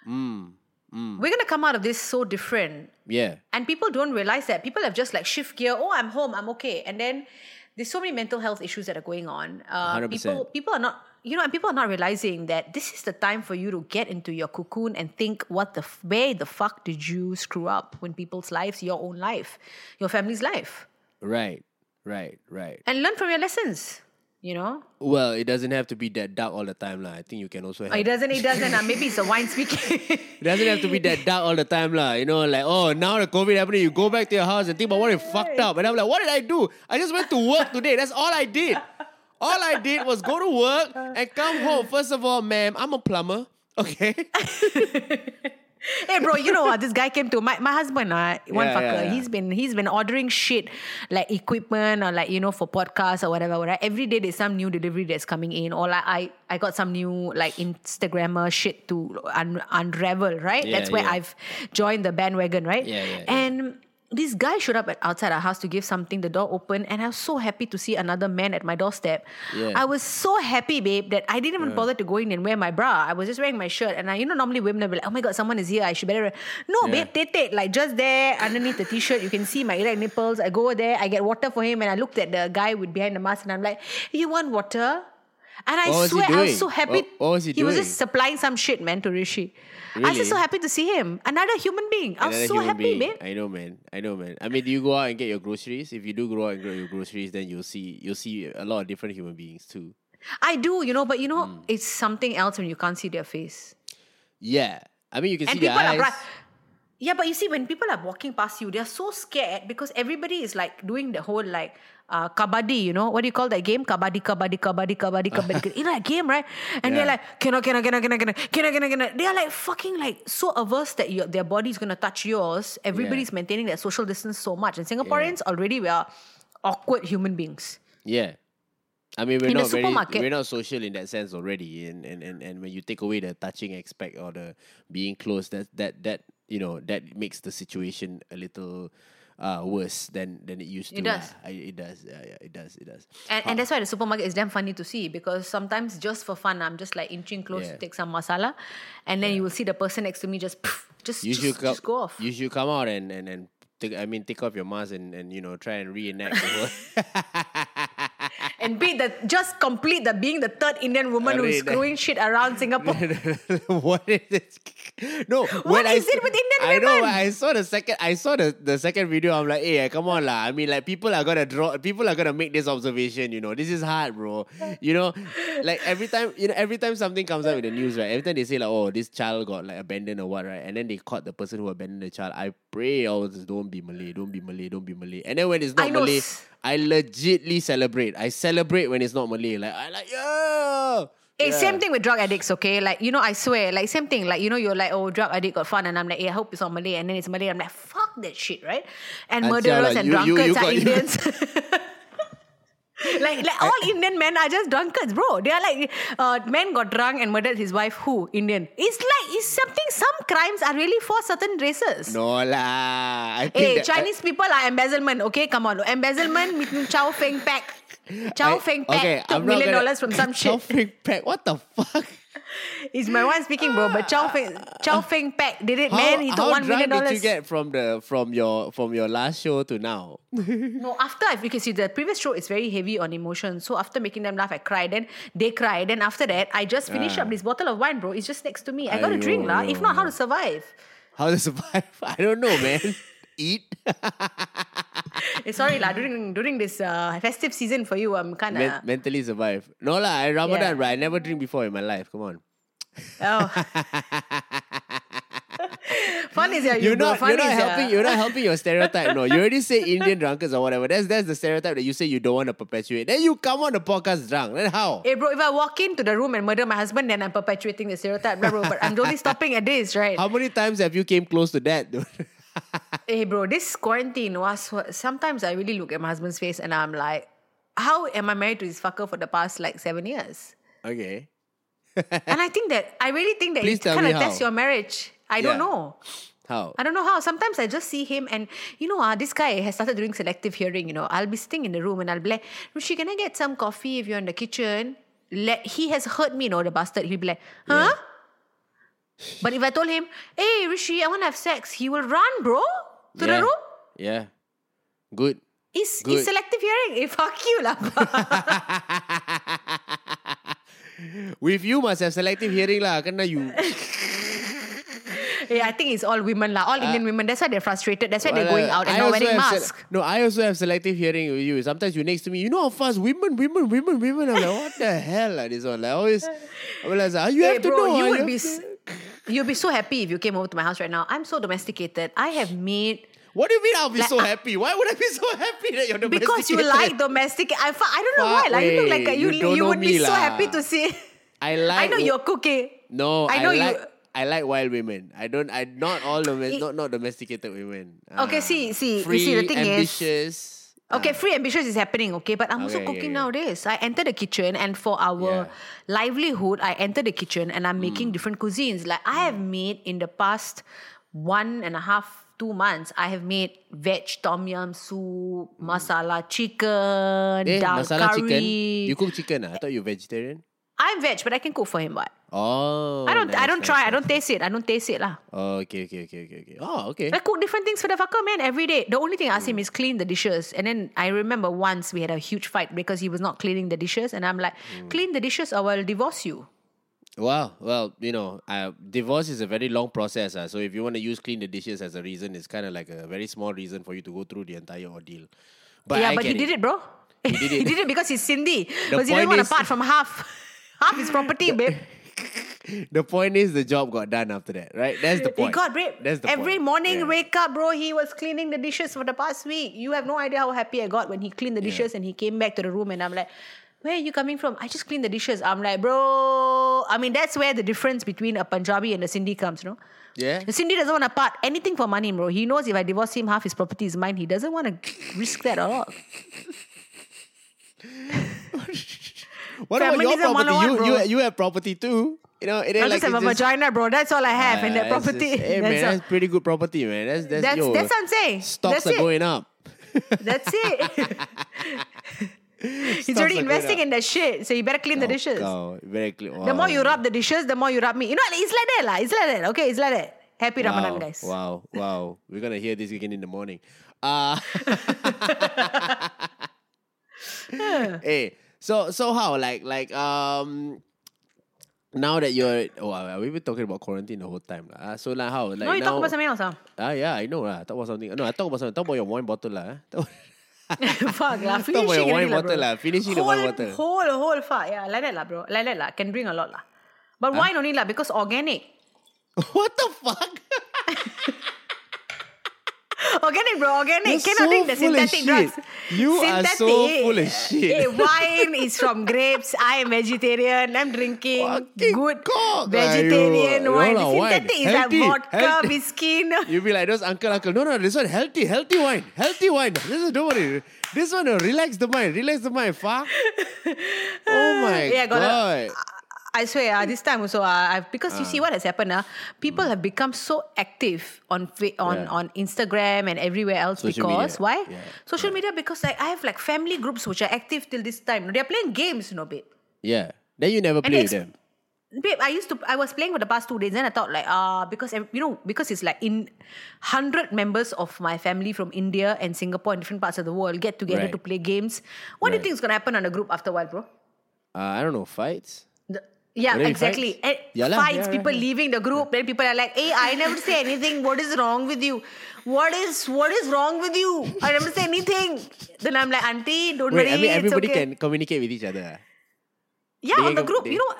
[0.08, 0.54] Mm,
[1.20, 2.90] We're going to come out of this so different.
[3.06, 3.36] yeah.
[3.52, 4.64] And people don't realize that.
[4.64, 5.76] People have just like shift gear.
[5.78, 6.34] Oh, I'm home.
[6.34, 6.84] I'm okay.
[6.88, 7.28] And then
[7.76, 9.64] there's so many mental health issues that are going on.
[9.70, 10.10] Uh, 100%.
[10.12, 11.02] people, people are not.
[11.24, 13.82] you know, and people are not realizing that this is the time for you to
[13.90, 17.68] get into your cocoon and think, what the, f- where the fuck did you screw
[17.68, 19.58] up when people's lives, your own life,
[20.00, 20.88] your family's life,
[21.22, 21.66] Right,
[22.06, 22.82] right, right.
[22.86, 24.02] and learn from your lessons.
[24.46, 27.14] You know, Well, it doesn't have to be that dark all the time, lah.
[27.18, 27.96] I think you can also have.
[27.98, 28.30] it doesn't.
[28.30, 28.76] It doesn't.
[28.78, 29.98] Uh, maybe it's a wine speaking.
[30.38, 32.14] It doesn't have to be that dark all the time, lah.
[32.14, 34.78] You know, like oh, now the COVID happening, you go back to your house and
[34.78, 36.70] think about what you fucked up, and I'm like, what did I do?
[36.88, 37.96] I just went to work today.
[37.98, 38.78] That's all I did.
[39.42, 41.88] All I did was go to work and come home.
[41.88, 43.48] First of all, ma'am, I'm a plumber.
[43.82, 44.14] Okay.
[46.08, 46.80] hey, bro, you know what?
[46.82, 48.12] This guy came to my, my husband.
[48.14, 48.82] Uh, one Yeah, fucker.
[48.82, 49.14] yeah, yeah.
[49.14, 50.70] He's been he's been ordering shit
[51.10, 53.60] like equipment or like you know for podcasts or whatever.
[53.60, 53.80] Right?
[53.82, 56.92] Every day there's some new delivery that's coming in, or like I I got some
[56.92, 60.40] new like Instagrammer shit to un- unravel.
[60.40, 60.66] Right?
[60.70, 61.06] That's where.
[61.06, 61.36] I've
[61.74, 62.66] joined the bandwagon.
[62.66, 62.86] Right?
[62.86, 63.24] Yeah, yeah, yeah.
[63.28, 63.78] And
[64.16, 66.22] this guy showed up at outside our house to give something.
[66.22, 69.26] The door opened, and I was so happy to see another man at my doorstep.
[69.56, 69.74] Yeah.
[69.76, 72.56] I was so happy, babe, that I didn't even bother to go in and wear
[72.56, 73.06] my bra.
[73.10, 75.08] I was just wearing my shirt, and I, you know, normally women will be like,
[75.08, 75.84] "Oh my god, someone is here.
[75.84, 76.32] I should better."
[76.68, 77.04] No, Yeah.
[77.04, 80.40] babe, tete, like just there underneath the t-shirt, you can see my erect nipples.
[80.40, 82.94] I go there, I get water for him, and I looked at the guy with
[82.94, 85.04] behind the mask, and I'm like, "You want water?"
[85.68, 86.92] And I What swear, I was so happy.
[87.02, 87.84] What- what was he was doing?
[87.86, 89.54] just supplying some shit, man, to Rishi.
[89.96, 91.22] I was just so happy to see him.
[91.26, 92.18] Another human being.
[92.20, 93.00] I was Another so happy, being.
[93.00, 93.16] babe.
[93.22, 93.78] I know, man.
[93.94, 94.36] I know, man.
[94.42, 95.94] I mean, do you go out and get your groceries?
[95.94, 98.66] If you do go out and get your groceries, then you'll see you'll see a
[98.66, 99.94] lot of different human beings too.
[100.42, 101.60] I do, you know, but you know, Hmm.
[101.68, 103.76] it's something else when you can't see their face.
[104.40, 104.80] Yeah,
[105.12, 105.98] I mean, you can and see their people are eyes.
[105.98, 106.14] bright.
[107.00, 110.44] Yeah, but you see, when people are walking past you, they're so scared because everybody
[110.44, 111.76] is like doing the whole like
[112.10, 113.84] uh, kabaddi, you know, what do you call that game?
[113.84, 115.76] Kabaddi, kabaddi, kabaddi, kabaddi, kabaddi.
[115.76, 116.46] you know that game, right?
[116.84, 119.18] And they're like, cannot, cannot, cannot, cannot, cannot, cannot, cannot, cannot.
[119.18, 122.78] They are like fucking like so averse that your, their body's gonna touch yours.
[122.84, 126.08] Everybody's maintaining their social distance so much, and Singaporeans already we are
[126.64, 127.80] awkward human beings.
[128.04, 128.34] Yeah.
[129.18, 132.22] I mean, we're In not very, we're not social in that sense already, and, and,
[132.22, 134.56] and, and when you take away the touching aspect or the
[134.92, 138.92] being close, that that that you know that makes the situation a little
[139.40, 140.98] uh, worse than than it used to.
[140.98, 141.18] It lah.
[141.18, 141.34] does.
[141.44, 142.04] I, it does.
[142.08, 142.78] Yeah, yeah, it does.
[142.78, 143.08] It does.
[143.30, 146.36] And, and that's why the supermarket is damn funny to see because sometimes just for
[146.36, 147.74] fun, I'm just like inching close Yeah.
[147.74, 148.56] to take some masala,
[149.06, 150.58] and then you will see the person next to me just
[151.04, 151.72] just You just, come.
[151.76, 152.16] just go off.
[152.20, 153.48] You should come out and and and
[153.80, 153.94] take.
[153.96, 156.72] I mean, take off your mask and and you know try and reenact the whole.
[158.66, 162.58] and be the just complete the being the third Indian woman who's screwing shit around
[162.58, 162.94] Singapore.
[163.68, 164.60] what is it?
[165.28, 166.88] No, what is I it with Indian I know.
[166.88, 167.02] women?
[167.04, 167.98] when I saw the second.
[168.00, 169.34] I saw the, the second video.
[169.34, 170.44] I'm like, hey, come on, lah.
[170.44, 171.78] I mean, like people are gonna draw.
[171.78, 173.32] People are gonna make this observation.
[173.32, 174.48] You know, this is hard, bro.
[174.82, 175.14] You know,
[175.64, 178.12] like every time, you know, every time something comes out in the news, right?
[178.12, 180.64] Every time they say like, oh, this child got like abandoned or what, right?
[180.64, 182.34] And then they caught the person who abandoned the child.
[182.36, 185.22] I pray, oh, just don't be Malay, don't be Malay, don't be Malay.
[185.24, 186.20] And then when it's not I Malay,
[186.64, 188.16] I legitly celebrate.
[188.18, 189.56] I celebrate when it's not Malay.
[189.58, 191.06] Like I like, yeah.
[191.38, 191.58] Eh, hey, Yeah.
[191.60, 192.80] same thing with drug addicts, okay?
[192.80, 194.24] Like, you know, I swear, like, same thing.
[194.26, 195.86] Like, you know, you're like, oh, drug addict got fun.
[195.86, 196.96] And I'm like, hey, I hope it's not Malay.
[196.96, 197.48] And then it's Malay.
[197.50, 198.86] I'm like, fuck that shit, right?
[199.30, 201.18] And Until, murderers like, and you- you- drunkards you are got- Indians.
[203.20, 205.42] like, like all Indian men are just drunkards, bro.
[205.42, 207.94] They are like, uh, man got drunk and murdered his wife.
[208.06, 208.30] Who?
[208.34, 208.68] Indian.
[208.78, 212.14] It's like, it's something, some crimes are really for certain races.
[212.14, 213.44] No lah.
[213.44, 215.48] I Hey, that- I- Chinese people are embezzlement, okay?
[215.48, 215.82] Come on.
[215.86, 217.64] Embezzlement meaning Chow Feng Pak.
[218.36, 220.62] Chow I- Feng Pak okay, took million gonna- dollars from some Chow shit.
[220.64, 221.26] Feng Pak.
[221.26, 222.06] What the fuck?
[222.94, 223.90] It's my one speaking, bro.
[223.92, 226.22] But Chow Feng Chow Feng Pak did it, How, man.
[226.22, 227.24] He took how one million drunk did dollars.
[227.24, 230.20] you get from the from your from your last show to now?
[230.86, 233.60] No, after I because see the previous show is very heavy on emotion.
[233.60, 234.92] So after making them laugh, I cried.
[234.92, 235.90] Then they cried.
[235.90, 237.24] Then after that, I just finished Ah.
[237.24, 238.12] up this bottle of wine, bro.
[238.12, 238.90] It's just next to me.
[238.90, 239.64] I got to drink, lah.
[239.64, 240.64] If not, how to survive?
[241.18, 241.88] How to survive?
[242.04, 242.82] I don't know, man.
[243.38, 243.68] Eat.
[245.46, 245.92] Eh, sorry, lah.
[245.92, 249.68] During during this uh, festive season for you, I'm kind Men- of mentally survive.
[249.82, 250.24] No lah.
[250.24, 250.82] I Ramadan, Yeah.
[250.84, 250.96] right?
[250.96, 252.12] I never drink before in my life.
[252.12, 252.36] Come on.
[253.22, 253.48] Oh.
[256.32, 257.20] Fun is yeah, you You're not.
[257.20, 257.90] You're not helping.
[257.90, 259.16] You're not helping your stereotype.
[259.16, 260.88] No, you already say Indian drunkards or whatever.
[260.88, 263.08] That's that's the stereotype that you say you don't want to perpetuate.
[263.08, 264.54] Then you come on the podcast drunk.
[264.54, 265.02] Then how?
[265.06, 267.88] Hey bro, if I walk into the room and murder my husband, then I'm perpetuating
[267.88, 268.64] the stereotype, bro.
[268.64, 270.20] But I'm only stopping at this, right?
[270.20, 271.92] How many times have you came close to that?
[271.92, 272.06] dude?
[273.08, 276.74] Hey eh, bro, this quarantine was sometimes I really look at my husband's face and
[276.74, 277.28] I'm like,
[277.78, 280.56] how am I married to this fucker for the past like seven years?
[280.84, 281.28] okay.
[281.96, 285.12] And I think that I really think that Please it kind of tests your marriage.
[285.30, 285.96] I don't know.
[286.48, 286.76] How?
[286.78, 287.20] I don't know how.
[287.20, 290.54] Sometimes I just see him and you know, uh, this guy has started doing selective
[290.54, 290.88] hearing.
[290.88, 293.16] You know, I'll be sitting in the room and I'll be like, Rishi, can I
[293.16, 294.96] get some coffee if you're in the kitchen?
[295.32, 297.06] Let he has heard me, you know, the bastard.
[297.06, 297.94] He'll be like, huh?
[299.42, 300.06] But if I told him,
[300.38, 302.62] hey Rishi, I want to have sex, he will run, bro,
[303.18, 303.36] to yeah.
[303.36, 303.60] the room.
[303.98, 304.26] Yeah.
[305.16, 305.40] Good.
[305.74, 306.20] Is Good.
[306.20, 307.04] is selective hearing?
[307.04, 307.76] Eh, fuck you lah.
[311.40, 313.02] With you must have selective hearing lah.
[313.02, 313.52] Kena you.
[315.48, 316.64] Eh, I think it's all women lah.
[316.66, 317.28] All Indian women.
[317.28, 318.10] That's why they're frustrated.
[318.10, 319.78] That's why they're going out and I not wearing have masks.
[319.92, 321.62] no, I also have selective hearing with you.
[321.62, 324.30] Sometimes you next to me, you know how fast women, women, women, women.
[324.34, 325.34] I'm like, what the hell?
[325.38, 325.82] Like this one.
[325.82, 327.96] Like always, I was like, you have Hey, to bro, know.
[327.98, 328.60] you ah, would have be to- s-
[329.28, 331.06] you'd be so happy if you came over to my house right now.
[331.10, 332.10] I'm so domesticated.
[332.18, 334.56] I have made What do you mean I'll be Like, so happy?
[334.56, 336.24] Why would I be so happy that you're domesticated?
[336.24, 337.52] because you like domestic.
[337.52, 338.48] I, I don't know why.
[338.48, 339.30] Like you look like a, you.
[339.32, 340.96] you You, would be me so happy to see.
[341.42, 341.84] I like.
[341.84, 342.70] I know you're cooking.
[342.90, 345.12] No, I know you- like, I like wild women.
[345.12, 345.52] I don't.
[345.52, 348.00] I not all domes- It- not not domesticated women.
[348.08, 348.24] Ah.
[348.24, 348.48] Okay, Ah.
[348.48, 350.38] see, see, you free, see, the thing is- ambitious.
[350.88, 351.20] Okay, ah.
[351.20, 353.20] free ambitious is happening, okay, but I'm also cooking yeah, yeah.
[353.20, 353.66] nowadays.
[353.66, 355.46] I enter the kitchen and for our Yeah.
[355.90, 358.14] livelihood, I enter the kitchen and I'm making mm.
[358.16, 358.88] different cuisines.
[358.88, 359.50] Like I have mm.
[359.50, 360.64] made in the past
[361.12, 367.48] one and a half, two months, I have made veg tom yum soup, masala chicken,
[367.48, 368.22] Eh, dal masala curry.
[368.22, 368.44] chicken.
[368.90, 369.46] You cook chicken?
[369.46, 369.54] ah?
[369.54, 370.44] I thought you vegetarian.
[370.78, 371.96] I'm veg, but I can cook for him.
[371.96, 372.12] What?
[372.34, 373.34] Oh, I don't.
[373.34, 373.88] I don't nice, try.
[373.88, 374.42] I don't taste it.
[374.42, 375.16] I don't taste it lah.
[375.32, 376.58] Oh, okay, okay, okay, okay, okay.
[376.60, 377.10] Oh, okay.
[377.14, 378.84] I cook different things for the fucker, man, every day.
[378.90, 380.52] The only thing I ask him is clean the dishes.
[380.52, 383.70] And then I remember once we had a huge fight because he was not cleaning
[383.70, 384.14] the dishes.
[384.14, 384.52] And I'm like,
[384.90, 386.48] clean the dishes or I'll divorce you.
[387.18, 387.54] Wow.
[387.60, 390.36] Well, you know, uh, divorce is a very long process.
[390.36, 392.66] Uh, so if you want to use clean the dishes as a reason, it's kind
[392.66, 395.26] of like a very small reason for you to go through the entire ordeal.
[395.88, 396.82] But yeah, I but he get did it, bro.
[397.24, 397.68] He did it.
[397.68, 398.68] did it because he's Sindhi.
[398.90, 400.28] Because he didn't want to part from half,
[400.82, 401.78] half his property, babe.
[402.92, 404.98] The point is the job got done after that, right?
[405.00, 405.50] That's the point.
[405.50, 405.94] He got babe.
[406.02, 406.64] That's the Every point.
[406.64, 407.06] morning, Yeah.
[407.06, 407.70] wake up, bro.
[407.72, 409.74] He was cleaning the dishes for the past week.
[409.76, 412.12] You have no idea how happy I got when he cleaned the dishes and he
[412.14, 413.28] came back to the room and I'm like,
[413.86, 414.58] where are you coming from?
[414.60, 415.42] I just cleaned the dishes.
[415.42, 416.84] I'm like, bro.
[416.90, 419.78] I mean, that's where the difference between a Punjabi and a Sindhi comes, no?
[420.16, 420.40] Yeah.
[420.40, 422.28] The Sindhi doesn't want to part anything for money, bro.
[422.28, 424.18] He knows if I divorce him, half his property is mine.
[424.18, 425.86] He doesn't want to risk that at all.
[429.70, 430.54] What about your property?
[430.54, 432.20] You, you, you have property too.
[432.42, 433.90] You know, it ain't I like just have a it's vagina, bro.
[433.90, 435.30] That's all I have, and Ah, that property.
[435.32, 435.92] just- hey, man, that's, all.
[435.92, 437.08] that's pretty good property, man.
[437.08, 438.42] That's that's, That's- yo, that's what I'm saying.
[438.42, 438.98] Stocks That's are it.
[438.98, 439.50] going up.
[440.22, 441.10] That's it.
[443.06, 445.40] He's already investing in that shit, so you better clean the dishes.
[445.84, 446.34] Very clear.
[446.34, 448.10] The more you rub the dishes, the more you rub me.
[448.10, 448.98] You know, it's like that, lah.
[449.02, 449.50] It's like that.
[449.52, 450.22] Okay, it's like that.
[450.38, 451.24] Happy wow, Ramadan, guys.
[451.24, 452.18] Wow, wow.
[452.28, 453.60] We're gonna hear this again in the morning.
[454.04, 454.36] Uh
[458.04, 460.82] hey, so so how like like um
[461.96, 464.94] now that you're oh uh, we've been talking about quarantine the whole time lah.
[464.94, 466.52] Uh, so like how like no, you now, talk about something else, huh?
[466.78, 467.64] Ah yeah, I know lah.
[467.64, 468.12] Talk about something.
[468.12, 468.76] No, I talk about something.
[468.76, 469.80] Talk about your wine bottle lah.
[471.14, 471.62] fuck lah.
[471.62, 472.72] Talk about your Finishing wine already lah, bottle lah.
[472.82, 473.72] Finishing the whole, wine bottle.
[473.78, 474.66] Whole, whole fuck.
[474.66, 475.46] Yeah, like that lah, bro.
[475.46, 475.90] Like that lah.
[475.94, 476.66] Can bring a lot lah.
[477.22, 478.66] But wine only lah because organic.
[479.54, 480.32] what the fuck?
[483.24, 483.78] Organic, bro.
[483.78, 484.08] Organic.
[484.08, 485.54] You're Cannot so drink the synthetic drugs.
[485.92, 487.02] You are so Synthetic.
[487.04, 487.94] full of shit.
[487.98, 489.54] Wine is from grapes.
[489.60, 490.76] I am vegetarian.
[490.76, 493.94] I'm drinking Fucking good cock, vegetarian wine.
[493.94, 494.32] No lah, wine.
[494.34, 495.68] Synthetic is Healthy, like vodka, healthy.
[495.68, 496.24] whiskey.
[496.24, 496.42] No.
[496.42, 497.54] You be like those uncle, uncle.
[497.54, 499.74] No, no, this one healthy, healthy wine, healthy wine.
[499.74, 500.64] This is don't worry.
[500.94, 502.76] This one relax the mind, relax the mind.
[502.78, 503.08] Fuck.
[504.28, 505.70] Oh my Yeah, god.
[506.36, 507.48] I swear, uh, this time also, uh,
[507.80, 508.32] I've, because you Ah.
[508.36, 509.04] see what has happened, uh,
[509.40, 511.48] people have become so active on
[511.80, 512.18] on Yeah.
[512.18, 514.44] on Instagram and everywhere else Social because media.
[514.44, 514.58] why?
[514.68, 514.84] Yeah.
[515.08, 518.28] Social media because like I have like family groups which are active till this time.
[518.36, 519.48] They're playing games, you know, babe.
[519.80, 520.12] Yeah.
[520.38, 521.32] Then you never And play with them.
[521.96, 522.60] Babe, I used to.
[522.68, 525.22] I was playing for the past two days, and I thought like, ah, because you
[525.24, 526.28] know, because it's like in
[526.84, 530.60] hundred members of my family from India and Singapore and different parts of the world
[530.60, 531.16] get together Right.
[531.16, 531.80] to play games.
[532.20, 533.86] What do you think is gonna happen on the group after a while, bro?
[534.52, 535.72] Uh, I don't know fights.
[536.36, 537.12] Yeah, Will there be exactly.
[537.24, 537.42] fights?
[537.54, 539.12] Yeah fights, yeah, people right, leaving the group.
[539.12, 541.02] Then people are like, "Hey, I never say anything.
[541.04, 542.02] What is wrong with you?
[542.56, 544.12] What is what is wrong with you?
[544.42, 545.40] I never say anything."
[545.86, 547.14] Then I'm like, "Auntie, don't Wait, worry.
[547.14, 548.84] I mean everybody okay." can communicate with each other.
[548.94, 548.98] ah?
[550.02, 550.66] Yeah, They on the group.
[550.66, 550.92] they- You know,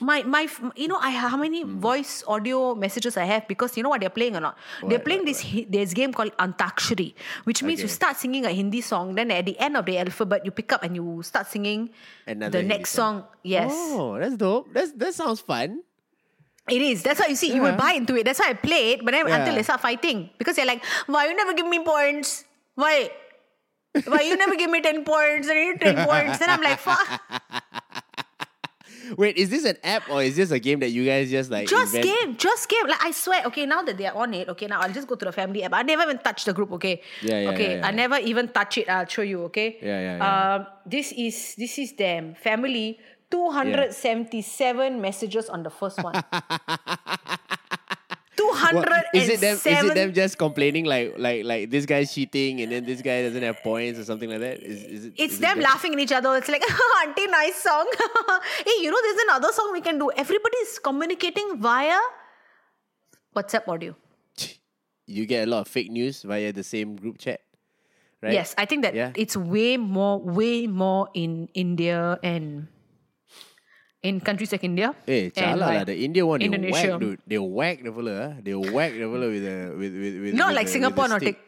[0.00, 1.78] my my you know I how many Hmm.
[1.82, 4.56] voice audio messages I have because you know what they're playing or not?
[4.86, 8.80] they're playing this hi- this game called Antakshari, which means you start singing a Hindi
[8.80, 11.90] song, then at the end of the alphabet you pick up and you start singing
[12.26, 13.22] Another the Hindi next song.
[13.22, 13.40] song.
[13.42, 13.72] Yes.
[13.74, 14.70] Oh, that's dope.
[14.72, 15.82] That's that sounds fun.
[16.68, 17.02] It is.
[17.02, 18.24] That's why you see, you will buy into it.
[18.28, 19.54] That's why I play it, but then until Yeah.
[19.56, 20.28] they start fighting.
[20.36, 22.44] Because they're like, why you never give me points?
[22.76, 23.08] Why?
[24.04, 25.48] Why you never give me 10 points?
[25.48, 26.36] I need 10 points.
[26.38, 27.08] Then I'm like, fuck.
[29.16, 31.68] Wait, is this an app or is this a game that you guys just like
[31.68, 32.18] Just invent?
[32.18, 32.86] game, just game.
[32.86, 35.24] Like I swear, okay, now that they're on it, okay, now I'll just go to
[35.24, 35.72] the family app.
[35.74, 37.00] I never even touch the group, okay?
[37.22, 37.86] Yeah, yeah, Okay, yeah, yeah.
[37.86, 38.88] I never even touch it.
[38.88, 39.78] I'll show you, okay?
[39.80, 40.54] Yeah, yeah, yeah.
[40.54, 42.34] Um, this is this is them.
[42.34, 42.98] Family,
[43.30, 46.14] 277 messages on the first one.
[48.46, 49.56] What, 277 is it them?
[49.84, 53.22] Is it them just complaining like like like this guy's cheating and then this guy
[53.22, 54.62] doesn't have points or something like that?
[54.62, 55.12] Is, is it?
[55.16, 56.36] It's is it them laughing at each other.
[56.36, 56.62] It's like,
[57.04, 57.86] Auntie, nice song.
[58.64, 60.10] hey, you know, there's another song we can do.
[60.16, 61.98] Everybody's communicating via
[63.36, 63.94] WhatsApp audio.
[65.06, 67.40] You get a lot of fake news via the same group chat,
[68.22, 68.32] right?
[68.32, 69.12] Yes, I think that Yeah.
[69.16, 72.68] it's way more, way more in India and
[74.02, 74.94] in countries like India.
[75.06, 75.66] Hey, and chala lah.
[75.82, 76.90] like The India one, they Indonesia.
[76.94, 77.20] whack, dude.
[77.26, 78.14] They whack the fella.
[78.14, 78.32] ah.
[78.42, 80.34] They whack the fella with the with with with.
[80.34, 81.36] Not with like the, Singapore, with not stick.
[81.36, 81.44] take.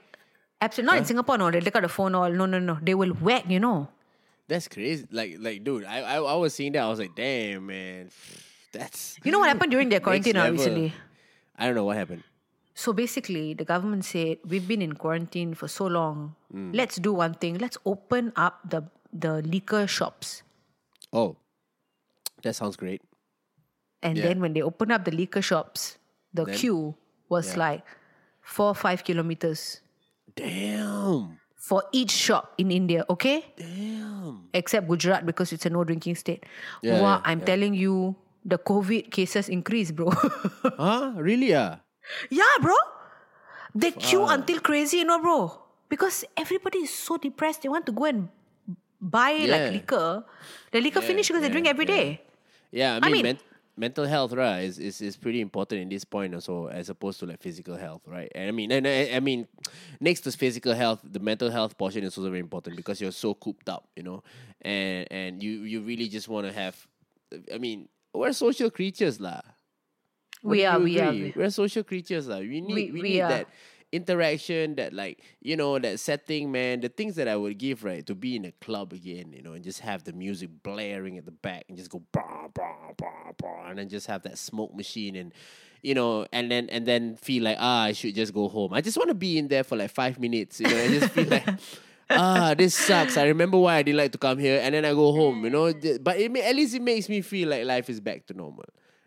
[0.61, 1.51] Absolutely, not in Singapore, no.
[1.51, 2.31] They look at the phone, all.
[2.31, 2.79] No, no, no.
[2.83, 3.89] They will whack, you know.
[4.49, 5.07] That's crazy.
[5.11, 6.83] Like like, dude, I I, I was seeing that.
[6.83, 8.11] I was like, damn, man,
[8.75, 9.17] that's.
[9.23, 10.93] You know what happened during their quarantine now recently?
[11.57, 12.25] I don't know what happened.
[12.75, 16.35] So basically, the government said we've been in quarantine for so long.
[16.49, 16.75] Mm.
[16.75, 17.59] Let's do one thing.
[17.59, 20.43] Let's open up the the liquor shops.
[21.13, 21.37] Oh,
[22.43, 23.03] that sounds great.
[24.03, 24.29] And Yeah.
[24.33, 25.99] then when they opened up the liquor shops,
[26.33, 26.95] the Then- queue
[27.29, 27.59] was Yeah.
[27.59, 27.81] like
[28.41, 29.81] four five kilometers
[30.35, 33.05] Damn, for each shop in India.
[33.11, 34.49] Okay, damn.
[34.55, 36.45] except Gujarat because it's a no drinking state.
[36.83, 37.45] Yeah, wow, yeah, I'm yeah.
[37.51, 40.09] telling you, the COVID cases increase, bro.
[40.81, 41.13] Huh?
[41.21, 41.53] Really?
[41.55, 41.85] Ah.
[42.33, 42.75] yeah, bro.
[43.75, 45.53] They queue until crazy, you know, bro.
[45.89, 47.63] Because everybody is so depressed.
[47.63, 48.29] They want to go and
[48.99, 49.51] buy Yeah.
[49.55, 50.25] like liquor.
[50.73, 52.23] The liquor finish because they drink every day.
[52.73, 53.39] Yeah, I I mean, mean- men-
[53.77, 57.27] mental health, right, is, is is pretty important in this point also, as opposed to
[57.27, 58.31] like physical health, right?
[58.35, 59.49] And I mean, and I, I mean,
[60.01, 63.35] next to physical health, the mental health portion is also very important because you're so
[63.35, 64.23] cooped up, you know,
[64.63, 66.77] and and you you really just want to have,
[67.53, 69.41] I mean, we're social creatures, lah.
[70.43, 71.13] We are, we are.
[71.37, 72.39] We're social creatures, lah.
[72.41, 73.29] We need We- we, we need are.
[73.29, 73.47] that
[73.93, 76.81] interaction, that like you know that setting, man.
[76.81, 79.53] The things that I would give, right, to be in a club again, you know,
[79.53, 83.33] and just have the music blaring at the back and just go bah, bah, bah,
[83.39, 85.33] bah, and then just have that smoke machine and
[85.83, 88.73] you know, and then and then feel like ah, I should just go home.
[88.75, 91.13] I just want to be in there for like five minutes, you know, and just
[91.13, 91.49] feel like.
[92.13, 93.17] Ah, this sucks.
[93.17, 95.45] I remember why I didn't like to come here, and then I go home.
[95.45, 98.35] You know, but it, at least it makes me feel like life is back to
[98.35, 98.65] normal,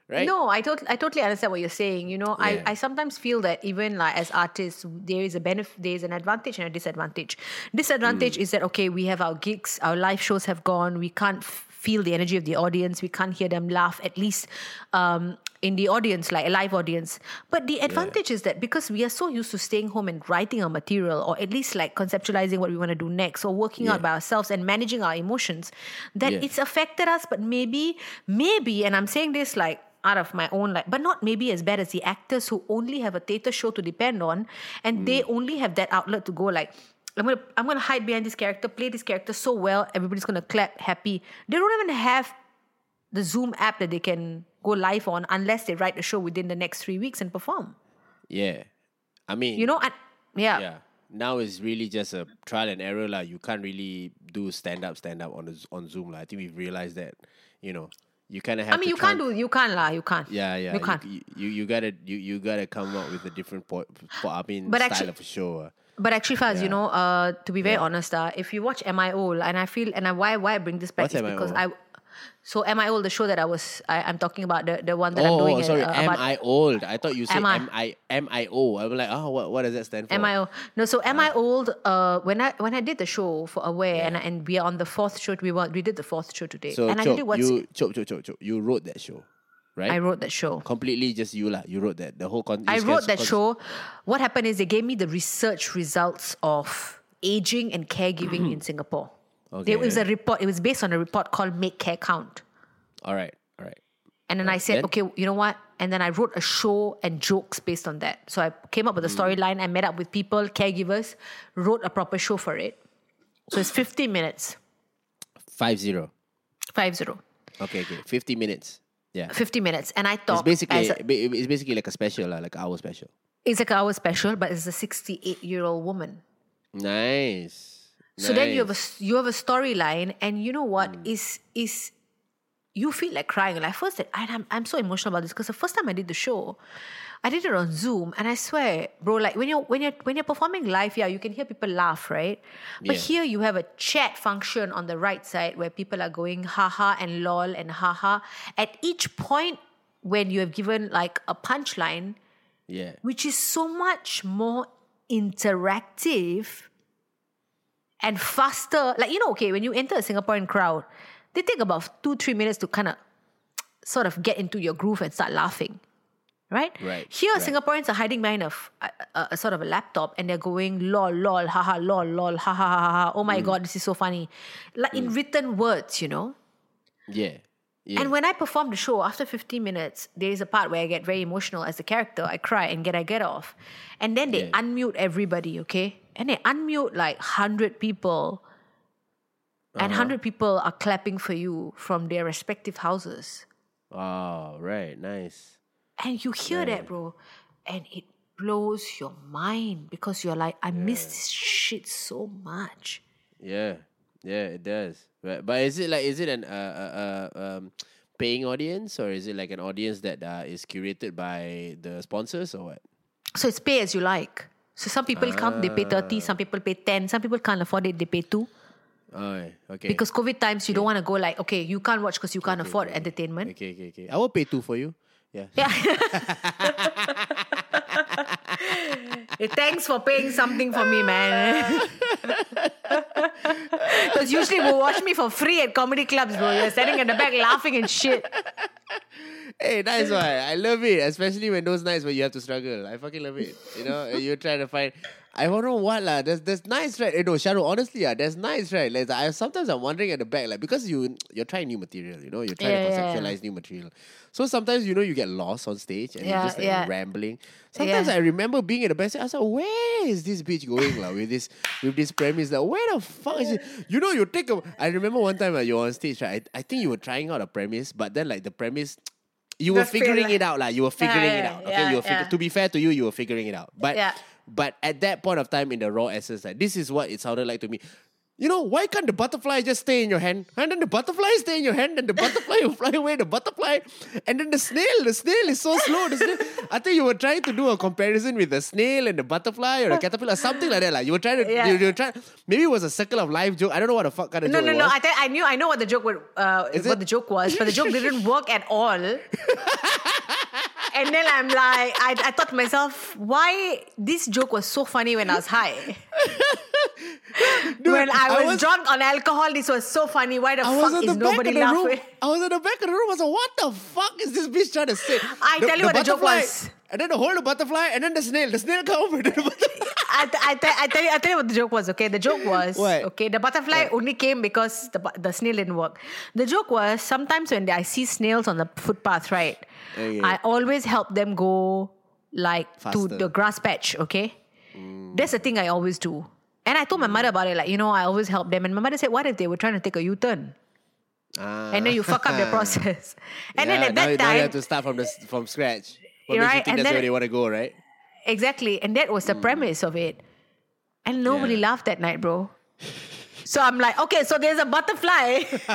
[0.10, 0.28] right?
[0.28, 2.10] No, I totally, I totally understand what you're saying.
[2.10, 2.46] You know, Yeah.
[2.66, 6.04] I, I sometimes feel that even like as artists, there is a benefit, there is
[6.04, 7.38] an advantage and a disadvantage.
[7.74, 8.42] Disadvantage Mm.
[8.42, 11.66] is that okay, we have our gigs, our live shows have gone, we can't f-
[11.70, 14.00] feel the energy of the audience, we can't hear them laugh.
[14.04, 14.48] At least
[14.94, 17.20] um, in the audience, like a live audience.
[17.50, 20.64] But the advantage is that because we are so used to staying home and writing
[20.64, 23.88] our material, or at least like conceptualizing what we want to do next, or working
[23.90, 25.72] out by ourselves and managing our emotions,
[26.16, 26.40] that Yeah.
[26.44, 27.26] it's affected us.
[27.30, 27.98] But maybe,
[28.28, 31.64] maybe, and I'm saying this like out of my own like but not maybe as
[31.64, 34.46] bad as the actors who only have a theater show to depend on
[34.84, 35.32] and they hmm.
[35.32, 36.74] only have that outlet to go like
[37.16, 40.42] I'm gonna I'm gonna hide behind this character, play this character so well, everybody's gonna
[40.42, 41.22] clap happy.
[41.48, 42.34] They don't even have
[43.12, 46.48] the Zoom app that they can go live on unless they write the show within
[46.48, 47.76] the next three weeks and perform.
[48.30, 48.64] Yeah,
[49.28, 49.94] I mean, You know, and
[50.36, 50.60] yeah.
[50.60, 50.78] yeah.
[51.12, 53.20] Now it's really just a trial and error, lah.
[53.20, 56.20] You can't really do stand up, stand up on the, on Zoom, lah.
[56.20, 57.14] I think we've realized that.
[57.62, 57.90] You know,
[58.34, 58.76] you kind of have.
[58.76, 60.28] I mean you can't do you can't lah, you can't.
[60.30, 60.74] Yeah, yeah.
[60.74, 61.04] You can't.
[61.06, 63.88] You, you, you gotta you, you gotta come up with a different point.
[64.26, 65.70] I mean, But style actu- of a show.
[66.00, 69.40] But actually, Faz, you know, uh, to be very honest, uh, if you watch MIO,
[69.40, 71.68] and I feel, and I, why why I bring this back What's is because I,
[72.42, 73.04] so am I old?
[73.06, 75.40] the show that I was, I, I'm talking about, the, the one that I'm Oh,
[75.40, 75.82] doing, oh, sorry.
[75.84, 76.84] uh, Am I old?
[76.84, 78.78] I thought you said Am I- M I M I O.
[78.78, 78.92] I'm I old?
[78.92, 80.14] I'm like, oh, what, what does that stand for?
[80.14, 80.48] Am MIO.
[80.76, 81.70] No, so am I old?
[81.86, 84.78] Uh, when I when I did the show for Aware, and and we are on
[84.78, 85.36] the fourth show.
[85.42, 87.48] We were, we did the fourth show today, So, and I did it once.
[87.50, 89.24] you, Chop, Chop, Chop, Chop, you wrote that show,
[89.76, 89.92] right?
[89.92, 90.60] I wrote that show.
[90.62, 91.64] Completely just you, lah.
[91.66, 92.20] You wrote that.
[92.20, 93.58] The whole con- I wrote that con- show.
[94.06, 99.10] What happened is they gave me the research results of aging and caregiving in Singapore.
[99.62, 100.42] There was a report.
[100.42, 102.42] It was based on a report called "Make Care Count."
[103.04, 103.78] All right, all right.
[104.30, 104.86] And then I said, then?
[104.86, 105.58] okay, you know what?
[105.80, 108.20] And then I wrote a show and jokes based on that.
[108.28, 109.20] So I came up with a Hmm.
[109.20, 109.62] storyline.
[109.62, 111.16] I met up with people, caregivers,
[111.56, 112.80] wrote a proper show for it.
[113.52, 114.56] So it's 50 minutes,
[115.52, 116.10] Five zero.
[116.74, 117.20] 5 0.
[117.62, 117.98] Okay, okay.
[118.08, 118.80] Fifty minutes.
[119.14, 119.28] Yeah.
[119.32, 119.92] 50 minutes.
[119.96, 123.10] And I It's thought basically a, it's basically like a special, like an hour special.
[123.46, 126.22] it's like an hour special, but it's a 68 year old woman.
[126.74, 127.73] Nice.
[128.18, 131.02] So then you have a you have a storyline, and you know what Hmm.
[131.06, 131.92] is is
[132.76, 133.60] you feel like crying.
[133.62, 136.08] Like first, and I'm I'm so emotional about this because the first time I did
[136.08, 136.58] the show,
[137.24, 140.16] I did it on Zoom, and I swear, bro, like when you're when you're when
[140.16, 142.40] you're performing live, yeah, you can hear people laugh, right?
[142.86, 143.02] But Yeah.
[143.02, 146.96] here you have a chat function on the right side where people are going haha
[147.00, 148.20] and lol and haha.
[148.58, 149.58] At each point
[150.02, 152.14] when you have given like a punchline,
[152.68, 152.94] yeah.
[153.02, 154.68] which is so much more
[155.10, 156.64] interactive
[158.04, 158.94] and faster.
[158.98, 160.84] Like, you know, okay, when you enter a Singaporean crowd,
[161.34, 162.96] they take about two, three minutes to kind of
[163.86, 165.80] sort of get into your groove and start laughing.
[166.52, 166.72] Right?
[166.84, 167.42] Right, Here, right.
[167.42, 170.38] Singaporeans are hiding behind a, f- a- a- a sort of a laptop and they're
[170.38, 173.12] going, lol, lol, haha, lol, lol, ha ha ha ha.
[173.16, 173.46] Oh my Mm.
[173.46, 174.30] God, this is so funny.
[174.76, 176.36] Like in written words, you know?
[177.08, 177.38] Yeah.
[177.86, 178.02] Yeah.
[178.02, 180.86] And when I perform the show, after 15 minutes, there is a part where I
[180.86, 182.24] get very emotional as a character.
[182.24, 183.56] I cry and get I get off.
[184.00, 184.52] And then they Yeah.
[184.52, 186.00] unmute everybody, okay?
[186.16, 188.44] And they unmute like 100 people.
[189.76, 190.06] And Uh-huh.
[190.06, 193.46] 100 people are clapping for you from their respective houses.
[193.92, 194.98] oh, right.
[194.98, 195.58] Nice.
[196.04, 197.14] And you hear that, bro.
[197.66, 198.06] And it
[198.38, 203.02] blows your mind because you're like, I miss this shit so much.
[203.40, 203.76] Yeah.
[204.24, 205.06] Yeah, it does.
[205.22, 206.98] But, but is it like is it an uh, uh,
[207.38, 207.72] uh um
[208.18, 212.56] paying audience or is it like an audience that uh, is curated by the sponsors
[212.56, 212.82] or what?
[213.36, 214.48] So it's pay as you like.
[214.76, 216.20] So some people come, they pay 30, ah.
[216.20, 218.48] some people pay 10, some people can't afford it, they pay 2.
[219.16, 219.88] Oh, okay.
[219.88, 222.42] Because COVID times, you don't want to go like, okay, you can't watch because you
[222.42, 223.52] can't afford entertainment.
[223.52, 224.10] okay, okay, okay.
[224.10, 224.94] I will pay two for you.
[225.32, 225.46] Yeah.
[225.56, 225.70] Yeah.
[229.40, 231.82] Hey, Thanks for paying something for me, man.
[234.14, 236.52] Because usually will watch me for free at comedy clubs, bro.
[236.52, 238.24] You're standing in the back laughing and shit.
[239.60, 240.20] Hey, nice one.
[240.20, 242.86] I love it, especially when those nights where you have to struggle.
[242.86, 243.56] I fucking love it.
[243.78, 244.92] You know, you're trying to find.
[245.36, 246.22] I don't know what lah.
[246.22, 247.14] That's that's nice, right?
[247.14, 247.64] You know, Sharul.
[247.66, 248.92] Honestly, yeah, that's nice, right?
[248.92, 252.20] Like, I sometimes I'm wondering at the back, like because you you're trying new material.
[252.22, 253.20] You know, you're trying Yeah, to yeah, yeah.
[253.20, 253.90] conceptualize new material.
[254.32, 256.86] So sometimes you know you get lost on stage and Yeah, you're just like yeah.
[256.88, 257.40] rambling.
[257.72, 258.14] Sometimes Yeah.
[258.14, 259.22] I remember being in the backstage.
[259.22, 261.12] I was like, where is this bitch going, lah?
[261.14, 261.50] With this
[261.82, 263.62] with this premise, like where the fuck is it?
[263.88, 264.62] You know, you take a.
[264.78, 266.48] I remember one time uh, you're on stage, right?
[266.54, 268.98] I, I think you were trying out a premise, but then like the premise.
[269.60, 270.34] You were figuring lah.
[270.34, 271.62] it out, like you were figuring it yeah, out.
[271.62, 272.28] Okay, yeah, you were fig- yeah.
[272.30, 273.70] to be fair to you, you were figuring it out.
[273.78, 273.96] But
[274.48, 277.22] but at that point of time in the raw essence, like this is what it
[277.22, 277.80] sounded like to me.
[278.36, 280.48] You know, why can't the butterfly just stay in your hand?
[280.58, 283.26] And then the butterfly stay in your hand, and the butterfly will fly away, the
[283.26, 283.80] butterfly.
[284.26, 286.10] And then the snail, the snail is so slow.
[286.10, 286.38] The snail,
[286.72, 289.82] I think you were trying to do a comparison with the snail and the butterfly
[289.84, 290.92] or the caterpillar, something like that.
[290.94, 291.68] Like you were trying to, Yeah.
[291.68, 292.14] you, you were trying,
[292.48, 293.72] maybe it was a circle of life joke.
[293.72, 294.86] I don't know what the fuck kind of No, joke no, no.
[294.86, 294.94] was.
[294.96, 297.00] I, tell, I knew, I know what the joke would, uh, Is what it?
[297.00, 298.90] the joke was, but the joke didn't work at all.
[298.94, 299.20] and
[300.96, 305.30] then I'm like, I, I thought to myself, why this joke was so funny when
[305.30, 305.98] I was high.
[307.84, 310.40] when I I was, was- drunk on alcohol, this was so funny.
[310.40, 312.00] Why the I was fuck is the back nobody of the room.
[312.22, 313.10] I was at the back of the room.
[313.10, 315.20] I was like, what the fuck is this bitch trying to say?
[315.42, 316.70] I tell you what the joke was.
[316.90, 318.52] And then the whole the butterfly, and then the snail.
[318.52, 319.16] The snail come over.
[319.18, 321.48] and then the butterfly- I, t- I, t- I tell you, I tell you what
[321.48, 321.90] the joke was.
[321.90, 323.04] Okay, the joke was What?
[323.06, 323.30] okay.
[323.30, 326.00] The butterfly only came because the the snail didn't work.
[326.36, 329.58] The joke was sometimes when I see snails on the footpath, right?
[329.98, 330.22] Okay.
[330.22, 331.90] I always help them go
[332.32, 333.08] like Faster.
[333.10, 333.96] to the grass patch.
[333.98, 334.34] Okay,
[334.78, 335.18] mm.
[335.18, 336.26] that's the thing I always do.
[336.66, 337.36] And I told my mother mm.
[337.36, 337.58] about it.
[337.58, 338.66] Like you know, I always help them.
[338.66, 340.56] And my mother said, "What if they were trying to take a U turn?"
[341.38, 341.72] Ah.
[341.74, 343.16] And then you fuck up the process.
[343.58, 345.06] And then Yeah, at now, that you- now you time, have to start from the
[345.28, 345.98] from scratch.
[346.28, 347.74] What makes you think and that's then- where they want to go, right?
[348.26, 348.82] Exactly.
[348.82, 349.42] And that was the mm.
[349.42, 350.22] premise of it.
[351.06, 351.68] And nobody Yeah.
[351.68, 352.50] laughed that night, bro.
[353.44, 355.44] So I'm like, okay, so there's a butterfly.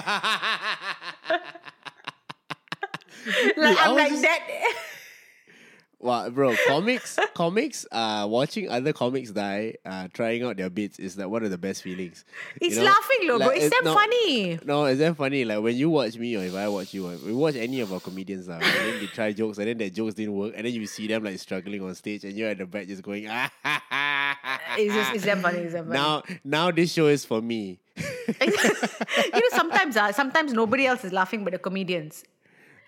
[3.57, 4.41] like I'm like just- that.
[6.01, 11.19] Wow, bro, comics, comics, uh, watching other comics die, uh, trying out their bits is
[11.19, 12.25] like one of the best feelings.
[12.61, 12.85] You It's know?
[12.85, 13.47] laughing, though, bro.
[13.49, 14.59] Like, It's damn no- funny.
[14.65, 15.45] No, it's damn funny.
[15.45, 17.93] Like when you watch me or if I watch you, or we watch any of
[17.93, 20.65] our comedians now, and then they try jokes and then their jokes didn't work, and
[20.67, 23.27] then you see them like struggling on stage, and you're at the back just going,
[23.29, 25.59] ah, ha, ha, ha, It's just it's damn funny.
[25.59, 25.99] It's damn funny.
[25.99, 27.81] Now, now this show is for me.
[28.41, 32.23] you know, sometimes uh, sometimes nobody else is laughing but the comedians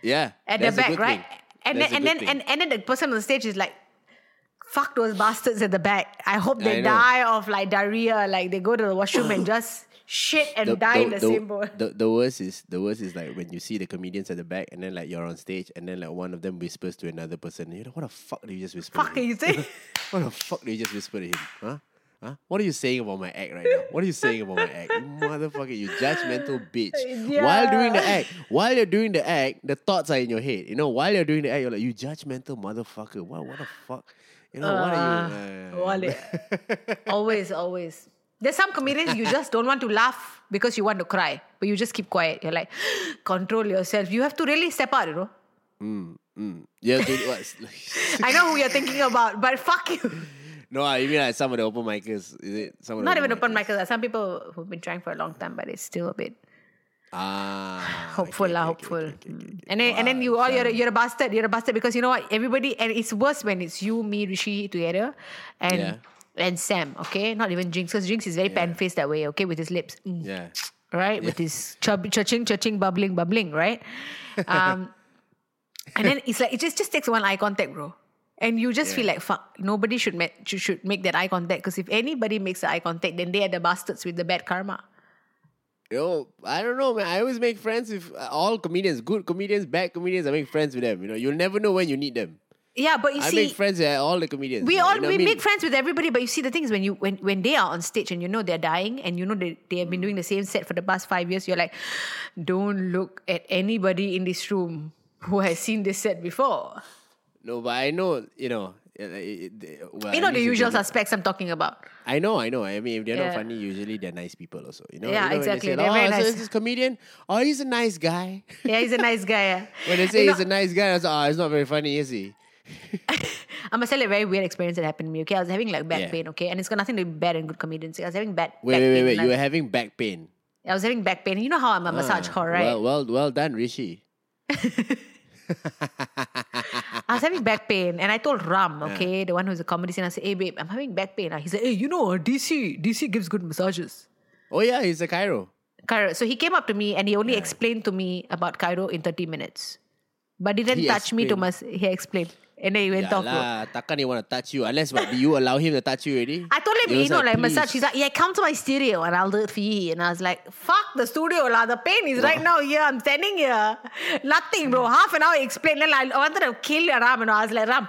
[0.00, 1.18] Yeah, at the back, right?
[1.26, 1.38] thing.
[1.70, 2.28] And then and then thing.
[2.28, 3.72] and, and then the person on the stage is like,
[4.66, 6.22] fuck those bastards at the back.
[6.26, 9.44] I hope they I die of like diarrhea, like they go to the washroom and
[9.44, 11.64] just shit and die in the, same bowl.
[11.76, 14.44] The, the worst is the worst is like when you see the comedians at the
[14.44, 17.08] back and then like you're on stage and then like one of them whispers to
[17.08, 18.98] another person, you know what the fuck did you just whisper?
[18.98, 19.64] Fuck you saying?
[20.10, 21.34] What the fuck did you just whisper to him?
[21.60, 21.78] Huh?
[22.22, 22.34] Huh?
[22.48, 23.82] What are you saying about my act right now?
[23.90, 24.92] What are you saying about my act?
[24.92, 26.92] You motherfucker, you judgmental bitch.
[27.42, 30.68] While doing the act, while you're doing the act, the thoughts are in your head.
[30.68, 33.22] You know, while you're doing the act, you're like, you judgmental motherfucker.
[33.22, 34.14] What what the fuck?
[34.52, 35.74] You know, what are you?
[35.76, 38.08] uh, always, always.
[38.38, 41.68] There's some comedians you just don't want to laugh because you want to cry, but
[41.68, 42.42] you just keep quiet.
[42.42, 42.70] You're like,
[43.24, 44.10] control yourself.
[44.10, 45.30] You have to really step out, you know.
[45.82, 46.16] Mm.
[46.98, 47.54] Have to what?
[48.22, 50.10] I know who you're thinking about, but fuck you.
[50.70, 52.36] No, I mean like some of the open micers.
[52.42, 53.78] Is it some Not even open micers?
[53.78, 53.86] mic.
[53.88, 56.34] Some people who've been trying for a long time, but it's still a bit
[57.12, 57.82] Ah,
[58.14, 59.04] hopeful, okay, lah, okay, hopeful.
[59.18, 59.60] okay, Mm.
[59.66, 61.32] And then, and then you all you're, a- you're a bastard.
[61.34, 62.22] You're a bastard because you know what?
[62.30, 65.14] Everybody and it's worse when it's you, me, Rishi together,
[65.58, 65.94] and Yeah.
[66.36, 66.94] and Sam.
[67.00, 69.26] Okay, not even Jinx because Jinx is very pan faced that way.
[69.34, 69.96] Okay, with his lips.
[70.06, 70.24] Mm.
[70.24, 70.48] Yeah.
[70.92, 71.22] right?
[71.22, 73.82] With his chub, churching, churching, bubbling, bubbling, right?
[74.46, 74.90] Um,
[75.96, 77.92] and then it's like it just just takes one eye contact, bro.
[78.40, 79.56] And you just feel like fuck.
[79.58, 82.80] Nobody should make should, should make that eye contact because if anybody makes the eye
[82.80, 84.82] contact, then they are the bastards with the bad karma.
[85.90, 87.06] Yo, I don't know, man.
[87.06, 90.26] I always make friends with uh, all comedians, good comedians, bad comedians.
[90.26, 91.02] I make friends with them.
[91.02, 92.38] You know, you'll never know when you need them.
[92.76, 94.66] Yeah, but you I see, make friends with all the comedians.
[94.66, 95.24] we you all know we I mean?
[95.24, 96.08] make friends with everybody.
[96.10, 98.22] But you see, the thing is, when you when when they are on stage and
[98.22, 100.66] you know they're dying and you know they they have been doing the same set
[100.66, 101.74] for the past five years, you're like,
[102.42, 104.92] don't look at anybody in this room
[105.26, 106.80] who has seen this set before.
[107.42, 108.74] No, but I know, you know.
[108.98, 111.86] Eh, eh, eh, it- it- well, You know the usual suspects I'm talking about.
[112.06, 112.64] I know, I know.
[112.64, 113.26] I mean, if they're Yeah.
[113.32, 114.84] not funny, usually they're nice people also.
[114.92, 115.68] You know, Yeah, you know, exactly.
[115.70, 116.98] They say, They're oh, very so nice." is this comedian?
[117.28, 118.44] Oh, he's a nice guy.
[118.64, 119.44] Yeah, he's a nice guy.
[119.52, 119.66] Yeah.
[119.88, 121.48] When they say You he's know, a nice guy, I was like, oh, it's not
[121.50, 122.34] very funny, is he?
[123.72, 125.22] I must tell you a very weird experience that happened to me.
[125.22, 126.10] Okay, I was having like back Yeah.
[126.10, 126.28] pain.
[126.36, 127.98] Okay, and it's got nothing to do with bad and good comedians.
[128.00, 128.52] I was having bad.
[128.62, 129.22] Wait, back wait, wait, wait.
[129.24, 130.28] You were having back pain.
[130.66, 131.38] I was having back pain.
[131.38, 132.64] You know how I'm a massage Ah, whore, right?
[132.68, 134.04] Well, well, well done, Rishi.
[137.08, 139.92] I was having back pain, and I told Ram, okay, the one who's a comedy
[139.92, 142.80] scene, I said, "Hey, babe, I'm having back pain." He said, "Hey, you know, DC,
[142.80, 144.06] DC gives good massages."
[144.50, 145.48] Oh yeah, he's a chiro.
[145.86, 146.14] chiro.
[146.14, 149.02] So he came up to me and he only explained to me about chiro in
[149.02, 149.78] 30 minutes,
[150.38, 151.40] but didn't He touch me to explained.
[151.40, 151.62] mas.
[151.66, 153.24] He explained, and then he went Yeah off.
[153.24, 156.16] lah, takkan he want to touch you unless but you allow him to touch you
[156.16, 156.46] already?
[156.50, 157.72] I told him, you know, like, "Please." massage.
[157.72, 159.92] He's like, yeah, come to my studio and I'll do it for you.
[159.92, 161.66] And I was like, fuck the studio, lah.
[161.66, 162.80] The pain is right now here.
[162.82, 163.78] I'm standing here.
[164.24, 164.86] Nothing, bro.
[164.86, 165.80] Half an hour he explained.
[165.80, 167.22] Then I wanted to kill Ram.
[167.22, 167.88] And I was like, Ram,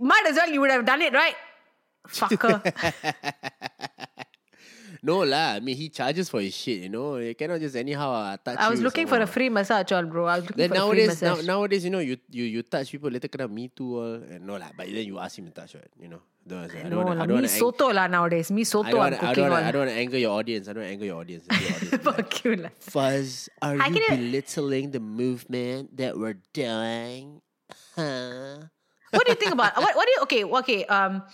[0.00, 1.34] might as well you would have done it, right?
[2.08, 2.60] Fucker.
[5.02, 7.16] No lah, I mean he charges for his shit, you know.
[7.18, 10.26] You cannot just anyhow uh, touch I was looking for a free massage, all, bro.
[10.30, 12.62] I was looking Then for a free nowadays, now, nowadays, you know, you you you
[12.62, 14.22] touch people later kena me too all.
[14.22, 15.90] And no lah, but then you ask him to touch, right?
[15.98, 18.54] You know, don't, I no, don't, wanna, I don't me ang- soto lah nowadays.
[18.54, 19.66] Me I soto don't I'm wanna, I don't wanna.
[19.66, 20.70] I don't wanna anger your audience.
[20.70, 21.50] I don't wanna anger your audience.
[21.50, 22.72] Your audience will be like, Fuck you lah.
[22.78, 27.42] Faz, are I you belittling the movement that we're doing?
[27.98, 28.70] Huh?
[29.10, 29.98] What do you think about what?
[29.98, 30.20] What do you?
[30.30, 30.80] Okay, okay.
[30.86, 31.26] Um,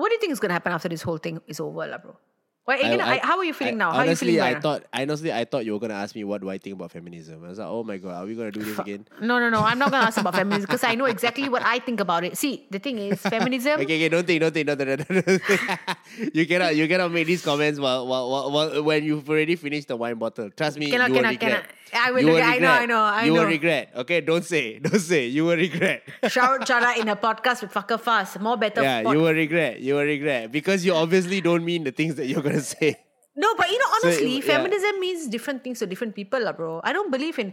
[0.00, 2.16] what do you think is gonna happen after this whole thing is over, lah, bro?
[2.64, 3.90] Why, are you gonna, I, how are you feeling I- now?
[3.92, 4.60] How are you Honestly, feeling I now?
[4.60, 7.44] thought honestly I thought you were gonna ask me what do I think about feminism.
[7.44, 9.06] I was like, oh my god, are we gonna do this again?
[9.20, 9.60] No, no, no.
[9.60, 12.38] I'm not gonna ask about feminism because I know exactly what I think about it.
[12.38, 13.80] See, the thing is, feminism.
[13.80, 16.34] Okay, okay, don't think, don't think, don't think, don't think.
[16.34, 19.88] you cannot, you cannot make these comments while, while, while, while when you've already finished
[19.88, 20.48] the wine bottle.
[20.50, 21.40] Trust me, Cannot, you will regret.
[21.40, 21.64] cannot.
[21.94, 22.48] I will You regret.
[22.48, 22.70] I know.
[22.70, 23.90] I know, I you will regret.
[23.94, 25.26] Okay, don't say, don't say.
[25.26, 26.02] You will regret.
[26.28, 28.38] Shout out Chara in a podcast with Fucker Faz.
[28.40, 28.82] More better.
[28.82, 29.80] yeah, pod- you will regret.
[29.80, 32.96] You will regret because you obviously don't mean the things that you're gonna say.
[33.36, 34.42] No, but you know, So, honestly, yeah.
[34.42, 36.80] feminism means different things to different people, lah, bro.
[36.84, 37.52] I don't believe in.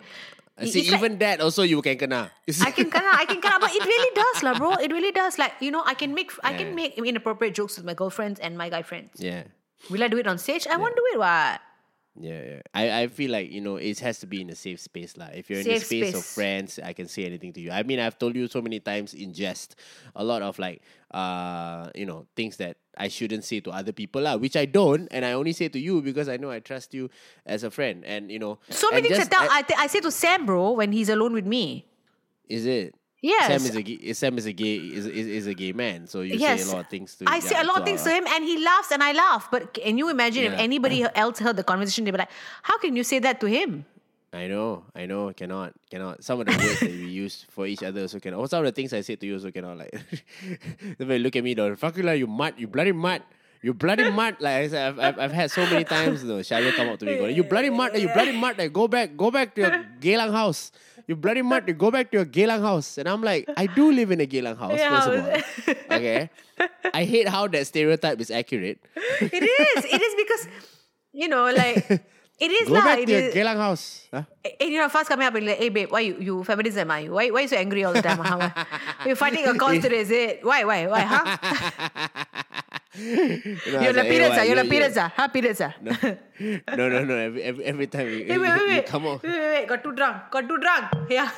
[0.61, 2.29] See, it's like- even that also you can kena.
[2.61, 4.73] I can kinda, I can kinda, but it really does, lah, bro.
[4.77, 5.39] It really does.
[5.41, 8.57] Like you know, I can make, I can make inappropriate jokes with my girlfriends and
[8.57, 9.17] my guy friends.
[9.17, 9.43] Yeah.
[9.89, 10.67] Will I do it on stage?
[10.69, 11.17] I won't do it.
[11.17, 11.61] What?
[12.19, 12.61] Yeah, yeah.
[12.73, 15.15] I, I feel like, you know, it has to be in a safe space.
[15.15, 17.71] Like if you're in the space, of friends, I can say anything to you.
[17.71, 19.75] I mean, I've told you so many times in jest
[20.15, 20.81] a lot of like
[21.11, 25.07] uh, you know, things that I shouldn't say to other people, lah, which I don't,
[25.11, 27.09] and I only say to you because I know I trust you
[27.45, 28.03] as a friend.
[28.05, 29.47] And you know So many things I just- tell.
[29.49, 31.85] I, th- I say to Sam, bro, when he's alone with me.
[32.49, 32.93] is it?
[33.21, 33.47] Yes.
[33.47, 36.21] Sam is a gay, Sam is a gay is, is, is a gay man, so
[36.21, 36.63] you yes.
[36.63, 38.43] say a lot of things to I say a lot of things to him, and
[38.43, 39.47] he laughs, and I laugh.
[39.51, 42.03] But can you imagine if anybody else heard the conversation?
[42.03, 42.31] They'd be like,
[42.63, 43.85] "How can you say that to him?"
[44.33, 46.23] I know, I know, cannot, cannot.
[46.23, 48.39] Some of the words that we use for each other also cannot.
[48.39, 49.77] Or some of the things I say to you also cannot.
[49.77, 49.91] Like,
[50.97, 53.23] they look at me, though, fuck you, like, you mud, you bloody mud.
[53.61, 56.23] You bloody mud, like I said, I've, I've, I've had so many times.
[56.23, 58.73] You know, Sharul come up to me, going, "You bloody mud, you bloody mud, like,
[58.73, 60.71] go back, go back to your Geylang house.
[61.05, 63.91] You bloody mud, you go back to your Geylang house." And I'm like, I do
[63.91, 65.97] live in a Geylang house, Yeah, first of all.
[65.97, 66.29] Okay,
[66.91, 68.79] I hate how that stereotype is accurate.
[69.21, 69.85] It is.
[69.85, 70.47] It is because
[71.13, 71.85] you know, like
[72.41, 72.81] it is Go lah.
[72.81, 73.29] back to your.
[73.29, 74.07] Geylang house.
[74.09, 74.23] Huh?
[74.59, 77.01] And you know, Faz coming up and like, hey babe, why you, you feminism are
[77.01, 77.11] you?
[77.11, 78.17] Why why you so angry all the time?
[78.25, 79.05] Ah, ah, huh?
[79.05, 80.43] You're fighting a cause today, is it?
[80.43, 81.01] Why why why?
[81.05, 82.25] Huh?
[82.93, 85.27] You know, I You're the like, "Hey, you're the periods, huh?
[85.29, 85.73] Periods, ah.
[86.75, 87.15] no, no, no.
[87.15, 88.85] Every, every, every time you, Hey, wait, wait, wait.
[88.85, 89.23] come out.
[89.23, 89.67] Wait, wait, wait.
[89.67, 90.23] Got too drunk.
[90.31, 90.85] Got too drunk.
[91.09, 91.31] Yeah.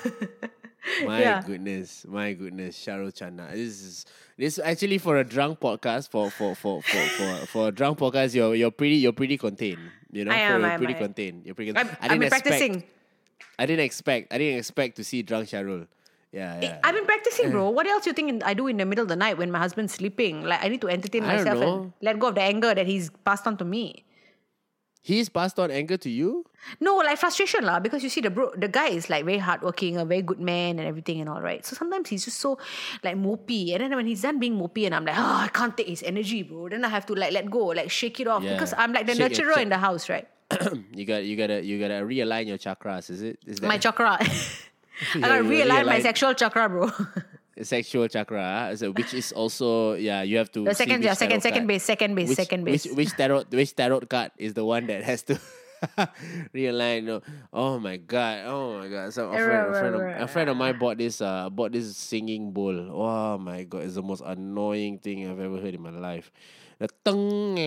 [1.06, 1.42] My yeah.
[1.42, 3.48] goodness, my goodness, Sharul Channa.
[3.54, 4.06] This is
[4.38, 6.10] this actually for a drunk podcast.
[6.10, 9.80] For for for for for, for a drunk podcast, you're you're pretty you're pretty contained.
[10.12, 11.04] You know, I am, you're I am, pretty I am.
[11.04, 11.46] contained.
[11.46, 11.72] You're pretty.
[11.78, 12.48] I'm, I I've didn't been expect.
[12.48, 12.84] practicing.
[13.58, 14.34] I didn't expect.
[14.34, 15.88] I didn't expect to see drunk Sharul.
[16.34, 16.80] Yeah, eh, yeah.
[16.84, 17.68] I've been practicing, bro.
[17.68, 17.72] Eh.
[17.72, 19.94] What else you think I do in the middle of the night when my husband's
[19.94, 20.42] sleeping?
[20.42, 23.12] Like I need to entertain I myself and let go of the anger that he's
[23.24, 24.04] passed on to me.
[25.06, 26.46] He's passed on anger to you.
[26.80, 27.80] No, like frustration lah.
[27.82, 30.80] Because you see, the bro, the guy is like very hardworking, a very good man,
[30.80, 31.64] and everything and all right.
[31.66, 32.58] So sometimes he's just so
[33.04, 35.76] like mopey, and then when he's done being mopey, and I'm like, oh, I can't
[35.76, 36.70] take his energy, bro.
[36.70, 38.54] Then I have to like let go, like shake it off, Yeah.
[38.54, 40.26] because I'm like the Shake nurturer in the house, right?
[40.96, 43.10] you got you gotta you gotta realign your chakras.
[43.10, 43.40] Is it?
[43.46, 44.18] Is that My chakra.
[45.16, 46.90] I gotta you realign my realign- sexual chakra, bro.
[47.62, 50.64] sexual chakra, so which is also yeah, you have to.
[50.64, 52.86] the second, yeah, second, second card- base, second base, which, second base.
[52.86, 55.40] Which, which tarot which tarot card is the one that has to
[56.54, 57.04] realign?
[57.04, 57.22] No.
[57.52, 58.46] Oh my god!
[58.48, 59.14] Oh my god!
[59.14, 61.96] So a friend, a friend, of, a friend of mine bought this uh bought this
[61.98, 62.90] singing bowl.
[62.92, 63.84] Oh my god!
[63.84, 66.32] It's the most annoying thing I've ever heard in my life.
[66.80, 67.60] The tongue.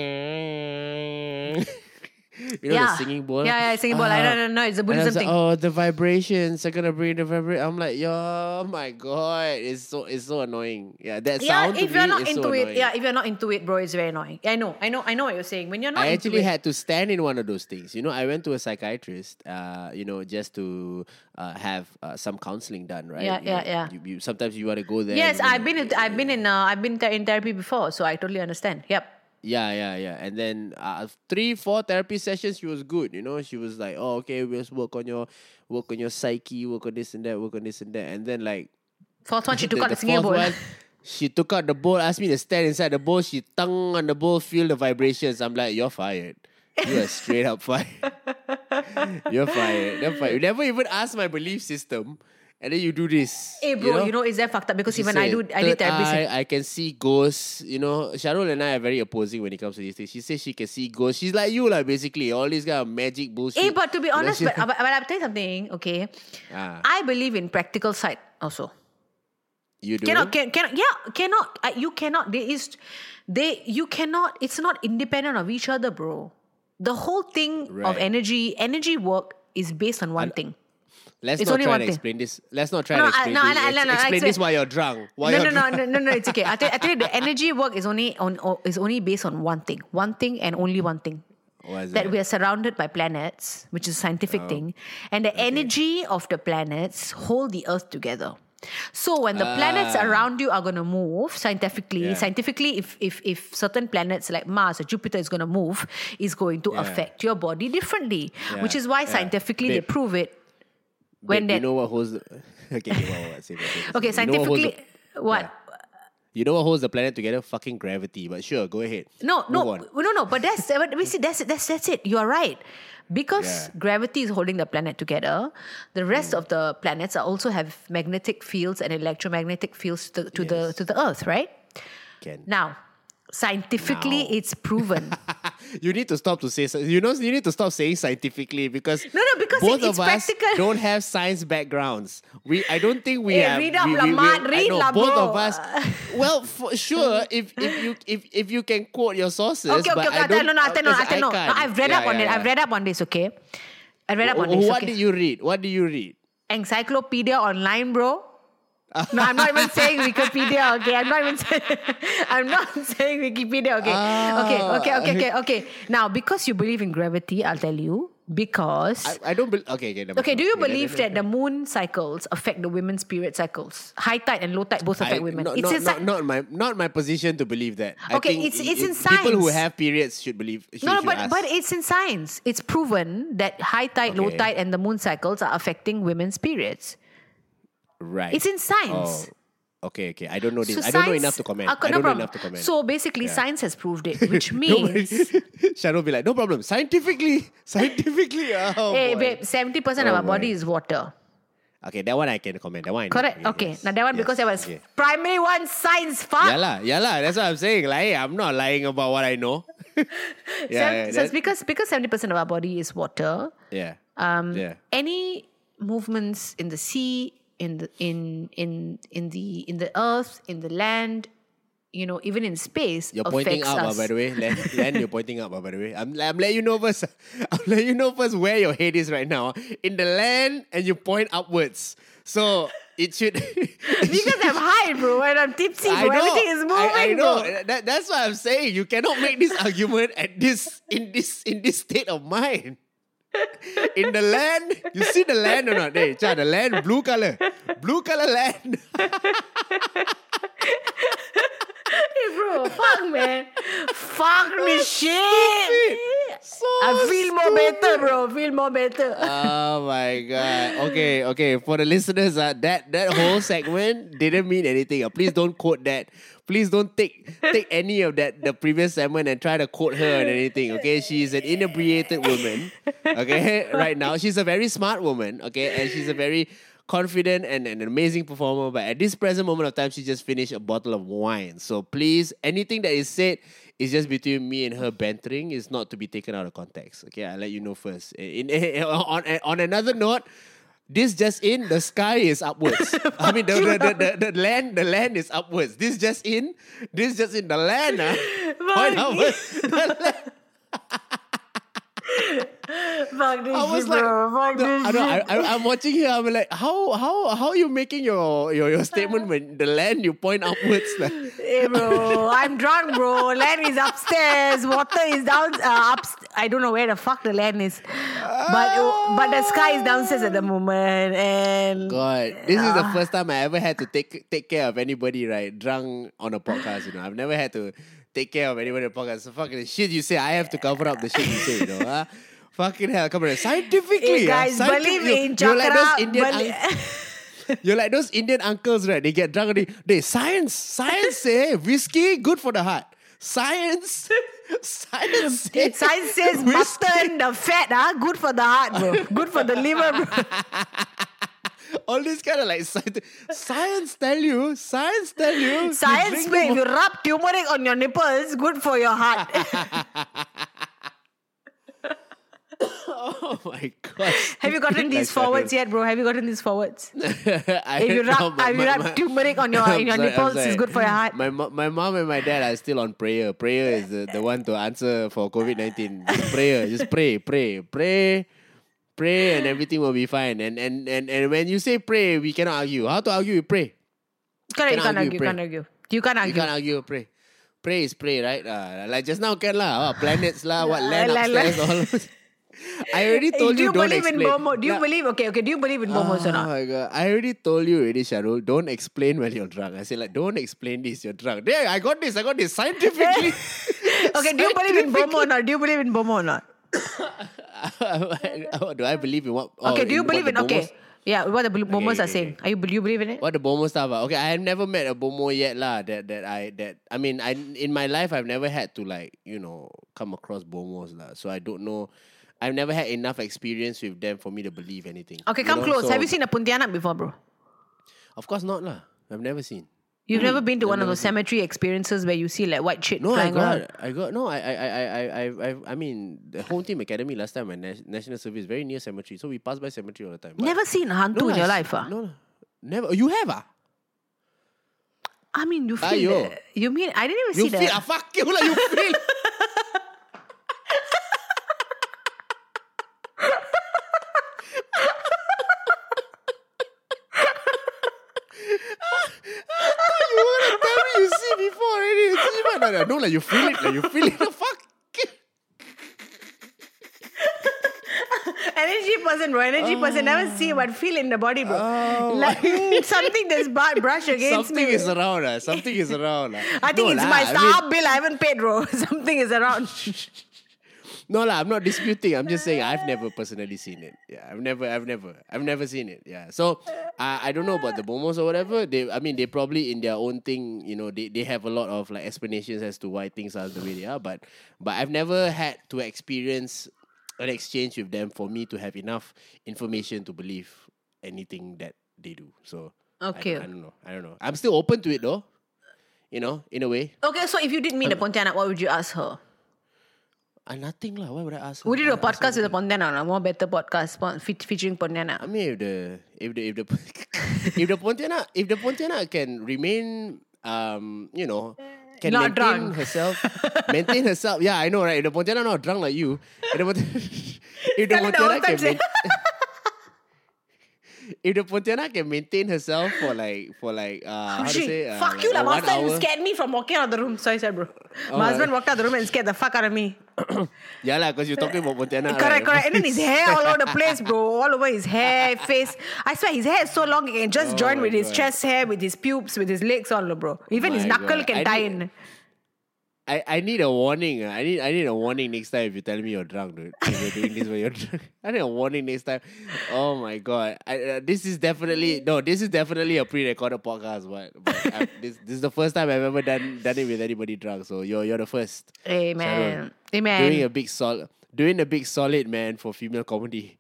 [2.38, 2.86] You know yeah.
[2.86, 3.44] the singing bowl?
[3.46, 4.06] Yeah, yeah, singing bowl.
[4.06, 4.34] I Ah.
[4.34, 4.64] don't know.
[4.64, 5.34] It's a Buddhism was like, thing.
[5.34, 7.64] oh, the vibrations are gonna bring the vibration.
[7.64, 10.96] I'm like, yo, oh my god, it's so it's so annoying.
[11.00, 12.76] Yeah, that yeah, sound if you're not is so into it, annoying.
[12.76, 14.40] yeah, if you're not into it, bro, it's very annoying.
[14.44, 15.70] I know, I know, I know what you're saying.
[15.70, 17.94] When you're not I into actually it, had to stand in one of those things.
[17.94, 21.06] You know, I went to a psychiatrist, uh, you know, just to
[21.38, 23.24] uh, have uh, some counseling done, right?
[23.24, 23.88] Yeah, You yeah, know, yeah.
[23.92, 25.16] You, you, sometimes you want to go there.
[25.16, 28.16] Yes, I've been in, I've been in uh, I've been in therapy before, so I
[28.16, 28.84] totally understand.
[28.88, 29.15] Yep.
[29.46, 30.16] Yeah, yeah, yeah.
[30.18, 33.14] And then uh, three, four therapy sessions, she was good.
[33.14, 35.28] You know, she was like, "Oh, okay, we'll just work on your,
[35.68, 38.26] work on your psyche, work on this and that, work on this and that." And
[38.26, 38.70] then like
[39.22, 40.32] Fourth one, she took out the, singing bowl.
[40.32, 40.52] one,
[41.04, 43.22] she took out the bowl, asked me to stand inside the bowl.
[43.22, 45.40] She tongue on the bowl, feel the vibrations.
[45.40, 46.36] I'm like, you're fired.
[46.84, 47.86] You are straight up fired.
[49.30, 50.02] you're fired.
[50.02, 50.32] You're fired.
[50.34, 52.18] You never even asked my belief system,
[52.60, 53.56] and then you do this.
[53.60, 54.76] Hey, bro, you know, is that fucked up?
[54.76, 56.04] Because She even I do, I did "Third therapy.
[56.26, 57.60] eye, I can see ghosts.
[57.60, 60.10] You know, Sharul and I are very opposing when it comes to these things.
[60.10, 61.20] She says she can see ghosts.
[61.20, 63.62] She's like you, like basically all these kind of magic bullshit.
[63.62, 66.08] Hey, but to be honest, but, but, but I'll tell you something, okay?
[66.52, 66.80] Ah.
[66.84, 68.72] I believe in practical side also.
[69.82, 70.06] you do.
[70.06, 71.58] Cannot, can, cannot, yeah, cannot.
[71.62, 72.32] Uh, you cannot.
[72.32, 72.76] There is,
[73.28, 74.38] they, you cannot.
[74.40, 76.32] It's not independent of each other, bro.
[76.80, 80.54] The whole thing of energy, energy work is based on one thing.
[81.22, 81.88] Let's It's not try to thing.
[81.88, 82.40] explain this.
[82.52, 83.56] Let's not try No, to I- explain no, this.
[83.56, 85.08] I- I- no, no, I explain this while you're drunk.
[85.16, 86.10] While No, you're no, no, no, no, no.
[86.12, 86.44] It's okay.
[86.44, 89.42] I tell, I tell you, the energy work is only on is only based on
[89.42, 91.22] one thing, one thing and only one thing.
[91.68, 92.10] That that?
[92.12, 94.48] we are surrounded by planets, which is a scientific Oh.
[94.48, 94.74] thing,
[95.10, 98.34] and the energy of the planets hold the Earth together.
[98.92, 100.04] So when the planets Ah.
[100.04, 102.14] around you are going to move scientifically, Yeah.
[102.14, 105.86] scientifically, if if if certain planets like Mars or Jupiter is going to move,
[106.20, 106.80] is going to Yeah.
[106.82, 109.08] affect your body differently, which is why yeah.
[109.08, 109.88] scientifically they Babe.
[109.88, 110.35] prove it.
[111.20, 112.20] When Babe, you know what holds the
[112.72, 114.22] okay, okay, what, what, say, what, say, okay, say.
[114.22, 114.76] You know what scientifically,
[115.14, 115.52] the- what?
[116.34, 117.40] You know what holds the planet together?
[117.40, 118.28] Fucking gravity.
[118.28, 119.06] But sure, go ahead.
[119.22, 119.86] No, no, on.
[119.94, 120.26] no, no.
[120.26, 122.04] But that's but we see that's that's that's it.
[122.04, 122.58] You are right.
[123.10, 123.78] Because Yeah.
[123.78, 125.50] gravity is holding the planet together,
[125.94, 126.38] the rest Hmm.
[126.38, 130.92] of the planets also have magnetic fields and electromagnetic fields to, to the to the
[131.00, 131.48] Earth, right?
[132.20, 132.76] Can Now,
[133.32, 134.28] scientifically, Now.
[134.30, 135.12] it's proven.
[135.82, 139.04] you need to stop to say you know you need to stop saying scientifically because
[139.12, 140.48] No, no, because both it- it's of us practical.
[140.56, 142.22] don't have science backgrounds.
[142.44, 143.58] We I don't think we Hey, have.
[143.58, 145.58] read up we, lah, we, I read know, both of us.
[146.16, 150.06] Well, for sure, if if you if if you can quote your sources, okay, but
[150.08, 150.24] okay, okay.
[150.24, 150.46] I don't.
[150.46, 151.30] no, no, no, I no.
[151.30, 152.30] I've read Yeah, up on yeah, it.
[152.30, 153.02] I've read up on this.
[153.02, 153.30] Okay,
[154.08, 154.68] I read up on Wh- this.
[154.68, 154.86] What okay?
[154.86, 155.42] did you read?
[155.42, 156.16] What did you read?
[156.48, 158.22] Encyclopedia online, bro.
[159.12, 160.80] No, I'm not even saying Wikipedia.
[160.80, 161.62] Okay, I'm not even saying.
[162.30, 163.78] I'm not saying Wikipedia.
[163.80, 164.76] Okay, okay, Ah.
[164.78, 165.60] okay, okay, okay, okay.
[165.88, 168.10] Now, because you believe in gravity, I'll tell you.
[168.26, 169.68] Because I, I don't believe.
[169.70, 170.10] Okay, okay.
[170.18, 173.94] okay, do you believe that the moon cycles affect the women's period cycles?
[173.96, 175.44] High tide and low tide both affect I- women.
[175.46, 176.02] Not, it's not, inside.
[176.02, 177.94] not, not my not my position to believe that.
[178.10, 180.66] I Okay, think it's- it's in i- People who have periods should believe.
[180.74, 181.30] Should, no, no, but ask.
[181.30, 182.42] but it's in science.
[182.44, 186.96] It's proven that high tide, low tide, and the moon cycles are affecting women's periods.
[188.06, 188.34] Right.
[188.34, 189.28] It's in science.
[189.82, 190.28] Oh, okay, okay.
[190.28, 190.76] I don't know this.
[190.78, 191.68] So I don't know enough to comment.
[191.70, 192.18] Uh, I no don't know problem.
[192.20, 192.62] enough to comment.
[192.64, 193.32] So basically, Yeah.
[193.34, 195.10] science has proved it, which means.
[195.76, 196.62] Sharul will be like, no problem.
[196.62, 198.54] Scientifically, scientifically.
[198.54, 199.20] Oh, Hey, boy.
[199.20, 199.76] babe, 70%
[200.06, 201.12] of Oh, our body is water.
[201.86, 202.84] Okay, that one I can comment.
[202.84, 203.08] That one.
[203.10, 203.46] Correct?
[203.46, 203.76] Okay.
[203.84, 204.80] Now, that one, Yes, because that was okay.
[204.96, 206.46] primary one science, fuck.
[206.50, 207.20] Yeah lah, yeah lah.
[207.22, 207.84] That's what I'm saying.
[207.86, 209.62] Like, I'm not lying about what I know.
[209.96, 213.50] yeah, Seven- yeah, so it's because, because 70% of our body is water.
[213.70, 213.94] yeah.
[214.16, 214.74] Um, yeah.
[214.90, 215.44] Any
[215.78, 220.68] movements in the sea, in the in in in the in the earth, in the
[220.68, 221.28] land,
[221.92, 223.96] you know, even in space, You're pointing up, us.
[223.96, 224.34] by the way.
[224.34, 225.94] Land, Len, you're pointing up, by the way.
[225.94, 227.04] I'm, I'm letting you know first.
[227.52, 229.54] I'm letting you know first where your head is right now.
[229.82, 231.96] In the land, and you point upwards.
[232.24, 233.34] So it should.
[233.34, 236.06] because I'm high, bro, and I'm tipsy, bro.
[236.06, 236.10] know.
[236.10, 237.42] Everything is moving, I, I know.
[237.42, 237.62] bro.
[237.64, 238.74] That, that's what I'm saying.
[238.74, 242.76] You cannot make this argument at this in this in this state of mind.
[243.96, 245.94] In the land, you see the land or not?
[245.94, 247.38] Hey, Cha, the land, blue color,
[247.80, 248.78] blue color land.
[251.96, 253.46] Hey, bro, fuck, man.
[253.94, 255.98] fuck this shit.
[256.42, 258.30] So I feel more better, bro.
[258.30, 259.14] Feel more better.
[259.18, 260.90] Oh my god.
[260.90, 261.58] Okay, okay.
[261.58, 265.04] For the listeners, uh, that that whole segment didn't mean anything.
[265.04, 266.08] Uh, please don't quote that.
[266.46, 270.20] Please don't take take any of that the previous segment and try to quote her
[270.20, 270.72] and anything.
[270.78, 272.70] Okay, she's an inebriated woman.
[273.06, 275.40] Okay, right now she's a very smart woman.
[275.42, 276.48] Okay, and she's a very
[276.86, 280.52] confident and an amazing performer, but at this present moment of time, she just finished
[280.52, 281.58] a bottle of wine.
[281.58, 283.38] So please, anything that is said
[283.78, 285.50] is just between me and her bantering.
[285.50, 287.04] is not to be taken out of context.
[287.04, 288.14] Okay, I'll let you know first.
[288.18, 290.22] Eh, in, eh, eh, on, on another note,
[290.88, 292.94] this just in, the sky is upwards.
[293.18, 295.76] I mean, the, the, the, the, the land, the land is upwards.
[295.76, 296.54] This just in,
[296.92, 298.14] this just in, the land, uh,
[298.74, 299.60] point upwards.
[302.66, 303.08] The land.
[303.18, 304.00] Fuck this I was like.
[304.00, 306.08] Fuck no, I know, I, I'm watching here.
[306.10, 310.04] I'm like, how, how, how are you making your, your, your statement when the land
[310.04, 310.90] you point upwards?
[310.98, 313.28] Like, Hey, bro, I'm drunk, bro.
[313.28, 314.66] Land is upstairs.
[314.66, 315.54] Water is down.
[315.54, 316.00] Uh, up.
[316.36, 320.22] I don't know where the fuck the land is, but but the sky is downstairs
[320.22, 321.14] at the moment.
[321.14, 322.92] And God, this is the Ah.
[322.92, 325.56] first time I ever had to take take care of anybody, right?
[325.56, 327.00] Drunk on a podcast, you know.
[327.02, 327.72] I've never had to
[328.14, 329.20] take care of anybody on a podcast.
[329.20, 331.66] So fucking shit you say, I have to cover up the shit you say, you
[331.66, 331.84] know.
[331.86, 332.04] Huh?
[332.56, 333.36] Fucking hell, come on.
[333.36, 335.98] Scientifically, Hey, ah, guys, believe you- in you're like those.
[335.98, 336.78] Indian unc-
[337.62, 339.00] You're like those Indian uncles, right?
[339.02, 342.84] They get drunk and they, they science, science say whiskey good for the heart.
[343.20, 344.10] Science,
[344.62, 349.04] science say Science says whiskey- mutton, the fat, ah, good for the heart, bro.
[349.14, 350.24] Good for the liver, bro.
[351.88, 352.98] all this kind of like science,
[353.30, 355.48] science tell you, science tell you.
[355.66, 359.28] you Science if you rub turmeric on your nipples, good for your heart.
[362.88, 364.14] Oh my god!
[364.40, 365.82] Have you gotten these forwards yet, bro?
[365.82, 366.90] Have you gotten these forwards?
[366.96, 370.36] If you rub, if you rub my- turmeric on your I'm in your sorry, nipples,
[370.36, 371.14] it's good for your heart.
[371.14, 373.32] My my mom and my dad are still on prayer.
[373.34, 376.04] Prayer is the, the one to answer for COVID nineteen.
[376.08, 378.26] Just prayer, just pray, pray, pray,
[378.96, 380.40] pray, and everything will be fine.
[380.40, 382.86] And and and and when you say pray, we cannot argue.
[382.86, 383.34] How to argue?
[383.34, 383.74] You pray.
[384.54, 385.64] Correct, you Can can't argue, argue, can't argue.
[385.90, 386.32] You can't argue.
[386.34, 386.78] You can't argue.
[386.82, 387.04] Pray.
[387.62, 388.46] Pray is pray, right?
[388.46, 389.90] Uh, like just now can lah.
[389.90, 390.70] Oh, planets lah.
[390.70, 391.58] What land La- la- upstairs?
[391.58, 392.15] all.
[392.94, 394.40] I already told do you, you don't believe in explain.
[394.40, 394.60] Bomo?
[394.60, 394.80] Do you Nah.
[394.80, 395.06] believe?
[395.12, 395.42] Okay, okay.
[395.42, 396.48] Do you believe in Bomos or Oh not?
[396.48, 396.90] my god!
[396.92, 398.44] I already told you already, Sharul.
[398.44, 399.76] Don't explain when you're drunk.
[399.76, 401.04] I said like, don't explain this.
[401.04, 401.44] You're drunk.
[401.44, 402.16] There, I got this.
[402.16, 403.32] I got this scientifically.
[404.16, 405.44] Okay, do you believe in Bomo or not?
[405.44, 406.44] Do you believe in Bomo or not?
[408.76, 409.50] do I believe in what?
[409.58, 410.36] oh, Okay, do you believe in?
[410.38, 410.68] Okay,
[411.04, 412.32] yeah, what the Bomos okay, are saying.
[412.34, 412.44] okay.
[412.44, 413.22] Are you do you believe in it?
[413.22, 413.90] What the Bomo stuff?
[413.92, 414.02] ah?
[414.04, 415.82] Okay, I have never met a Bomo yet lah.
[415.82, 419.18] That that I that I mean, I in my life I've never had to like
[419.24, 421.14] you know come across Bomos lah.
[421.14, 421.88] So I don't know.
[422.40, 425.18] I've never had enough experience with them for me to believe anything.
[425.26, 425.64] Okay, come know?
[425.66, 425.82] close.
[425.84, 427.12] So- Have you seen a Pontianak before, bro?
[428.16, 428.80] Of course not lah.
[429.10, 429.66] I've never seen.
[430.06, 431.08] You've never been to I've one of never those seen.
[431.18, 433.66] cemetery experiences where you see like white shit No, I flying got, around.
[433.82, 434.26] I got no.
[434.28, 437.56] I, I, I, I, I, I, I mean, the Home Team Academy last time, my
[437.56, 440.34] nas- national service very near cemetery, so we pass by cemetery all the time.
[440.36, 441.88] But- Never seen a hantu No in your life, ah?
[441.88, 442.10] No, no,
[442.62, 442.94] never.
[442.94, 443.44] You have ah?
[445.34, 445.90] I mean, you feel.
[445.90, 446.28] Aiyo.
[446.30, 447.66] that- You mean I didn't even You see feel?
[447.66, 447.74] that.
[447.74, 448.40] Ah, fuck you lah.
[448.46, 448.92] You feel?
[458.86, 462.06] you want to tell me you see before already?
[462.66, 462.88] See, man?
[462.88, 464.18] No, like you feel it, like you feel it.
[464.26, 464.58] The fuck.
[468.56, 469.40] Energy person, bro.
[469.40, 470.04] Energy person.
[470.06, 471.56] Never see but feel in the body, bro.
[471.58, 472.14] Oh.
[472.16, 474.72] like mm, something that's bar- brush against Something me.
[474.72, 475.38] is around, ah.
[475.38, 476.34] Something is around.
[476.34, 476.40] ah.
[476.62, 478.64] I think No it's my I mean- bill I haven't paid, bro.
[478.86, 479.68] Something is around.
[481.08, 482.14] No lah, I'm not disputing.
[482.16, 483.94] I'm just saying I've never personally seen it.
[484.08, 486.02] Yeah, I've never, I've never, I've never seen it.
[486.04, 486.60] Yeah, so
[486.98, 488.66] I I don't know about the bomos or whatever.
[488.66, 490.66] They, I mean, they probably in their own thing.
[490.66, 493.48] You know, they, they have a lot of like explanations as to why things are
[493.48, 494.00] the way they are.
[494.00, 494.26] But
[494.60, 496.66] but I've never had to experience
[497.18, 499.14] an exchange with them for me to have enough
[499.46, 500.50] information to believe
[501.02, 502.32] anything that they do.
[502.42, 503.36] So Okay.
[503.36, 503.72] I don't, know.
[503.84, 504.16] I don't know.
[504.20, 505.24] I'm still open to it though.
[506.10, 506.94] You know, in a way.
[507.02, 509.18] Okay, so if you didn't meet a Pontianak, what would you ask her?
[510.46, 511.10] Uh, nothing lah.
[511.10, 511.64] Why would I ask?
[511.64, 511.70] her?
[511.70, 512.94] Would you do a I podcast with a Pontianak?
[512.94, 515.18] A more better podcast featuring Pontianak?
[515.22, 516.64] I mean, if the if the if the
[517.62, 521.56] if the Pontianak if the Pontianak can remain, um, you know,
[522.00, 522.74] can Not maintain drunk.
[522.78, 523.18] herself,
[523.74, 524.38] maintain herself.
[524.40, 525.02] Yeah, I know, right?
[525.04, 526.20] If the Pontianak not drunk like you,
[526.54, 526.86] if the, Ponti-
[527.82, 528.78] if the the old can times, eh?
[528.78, 528.78] main-
[531.22, 534.98] if the Pontianak can maintain herself for like for like uh, how to say uh,
[534.98, 537.18] fuck like you, one Master, you scared me from walking out of the room.
[537.18, 537.68] Sorry, sorry, bro.
[538.10, 538.56] Oh, My husband right.
[538.56, 539.96] walked out of the room and scared the fuck out of me.
[540.82, 542.18] Yeah lah, because you're talking about Pontianak.
[542.18, 542.44] correct, right?
[542.44, 542.66] correct.
[542.66, 544.42] And then his hair all over the place, bro.
[544.42, 545.76] All over his hair, face.
[546.04, 548.10] I swear, his hair is so long, it can just Oh join my with his
[548.10, 550.38] chest hair, with his pubes, with his legs, all, bro.
[550.50, 551.26] Even his knuckle God.
[551.26, 551.90] can I tie need- in.
[553.08, 554.24] I, I need a warning.
[554.24, 554.30] ah.
[554.30, 556.74] I need I need a warning next time if you tell me you're drunk, dude.
[556.82, 558.10] If you're doing this when you're drunk.
[558.24, 559.20] I need a warning next time.
[559.72, 560.58] Oh my god.
[560.66, 562.20] I, uh, this is definitely no.
[562.20, 564.10] This is definitely a pre-recorded podcast.
[564.10, 567.00] But, but I, this this is the first time I've ever done done it with
[567.00, 567.64] anybody drunk.
[567.66, 568.72] So you're you're the first.
[568.88, 569.16] Amen.
[569.16, 569.70] man.
[569.94, 570.22] Amen.
[570.30, 573.58] Doing a big solid, doing a big solid man for female comedy.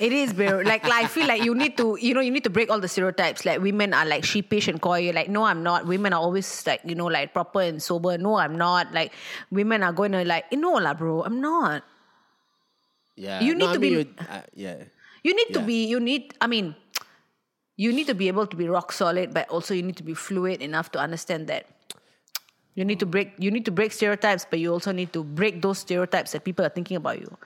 [0.00, 0.58] It is, bro.
[0.66, 2.80] Like, like I feel like you need to, you know, you need to break all
[2.80, 3.46] the stereotypes.
[3.46, 4.98] Like women are like sheepish and coy.
[5.06, 5.86] You're like, no, I'm not.
[5.86, 8.18] Women are always like, you know, like proper and sober.
[8.18, 8.92] No, I'm not.
[8.92, 9.12] Like
[9.50, 11.84] women are going to like, no, lah, bro, I'm not.
[13.16, 14.76] Yeah, You no, need I to mean, be- you- uh, yeah.
[15.22, 15.86] You need to be.
[15.86, 16.34] You need.
[16.40, 16.74] I mean,
[17.76, 20.14] you need to be able to be rock solid, but also you need to be
[20.14, 21.66] fluid enough to understand that.
[22.74, 23.32] You need to break.
[23.38, 26.64] You need to break stereotypes, but you also need to break those stereotypes that people
[26.64, 27.36] are thinking about you,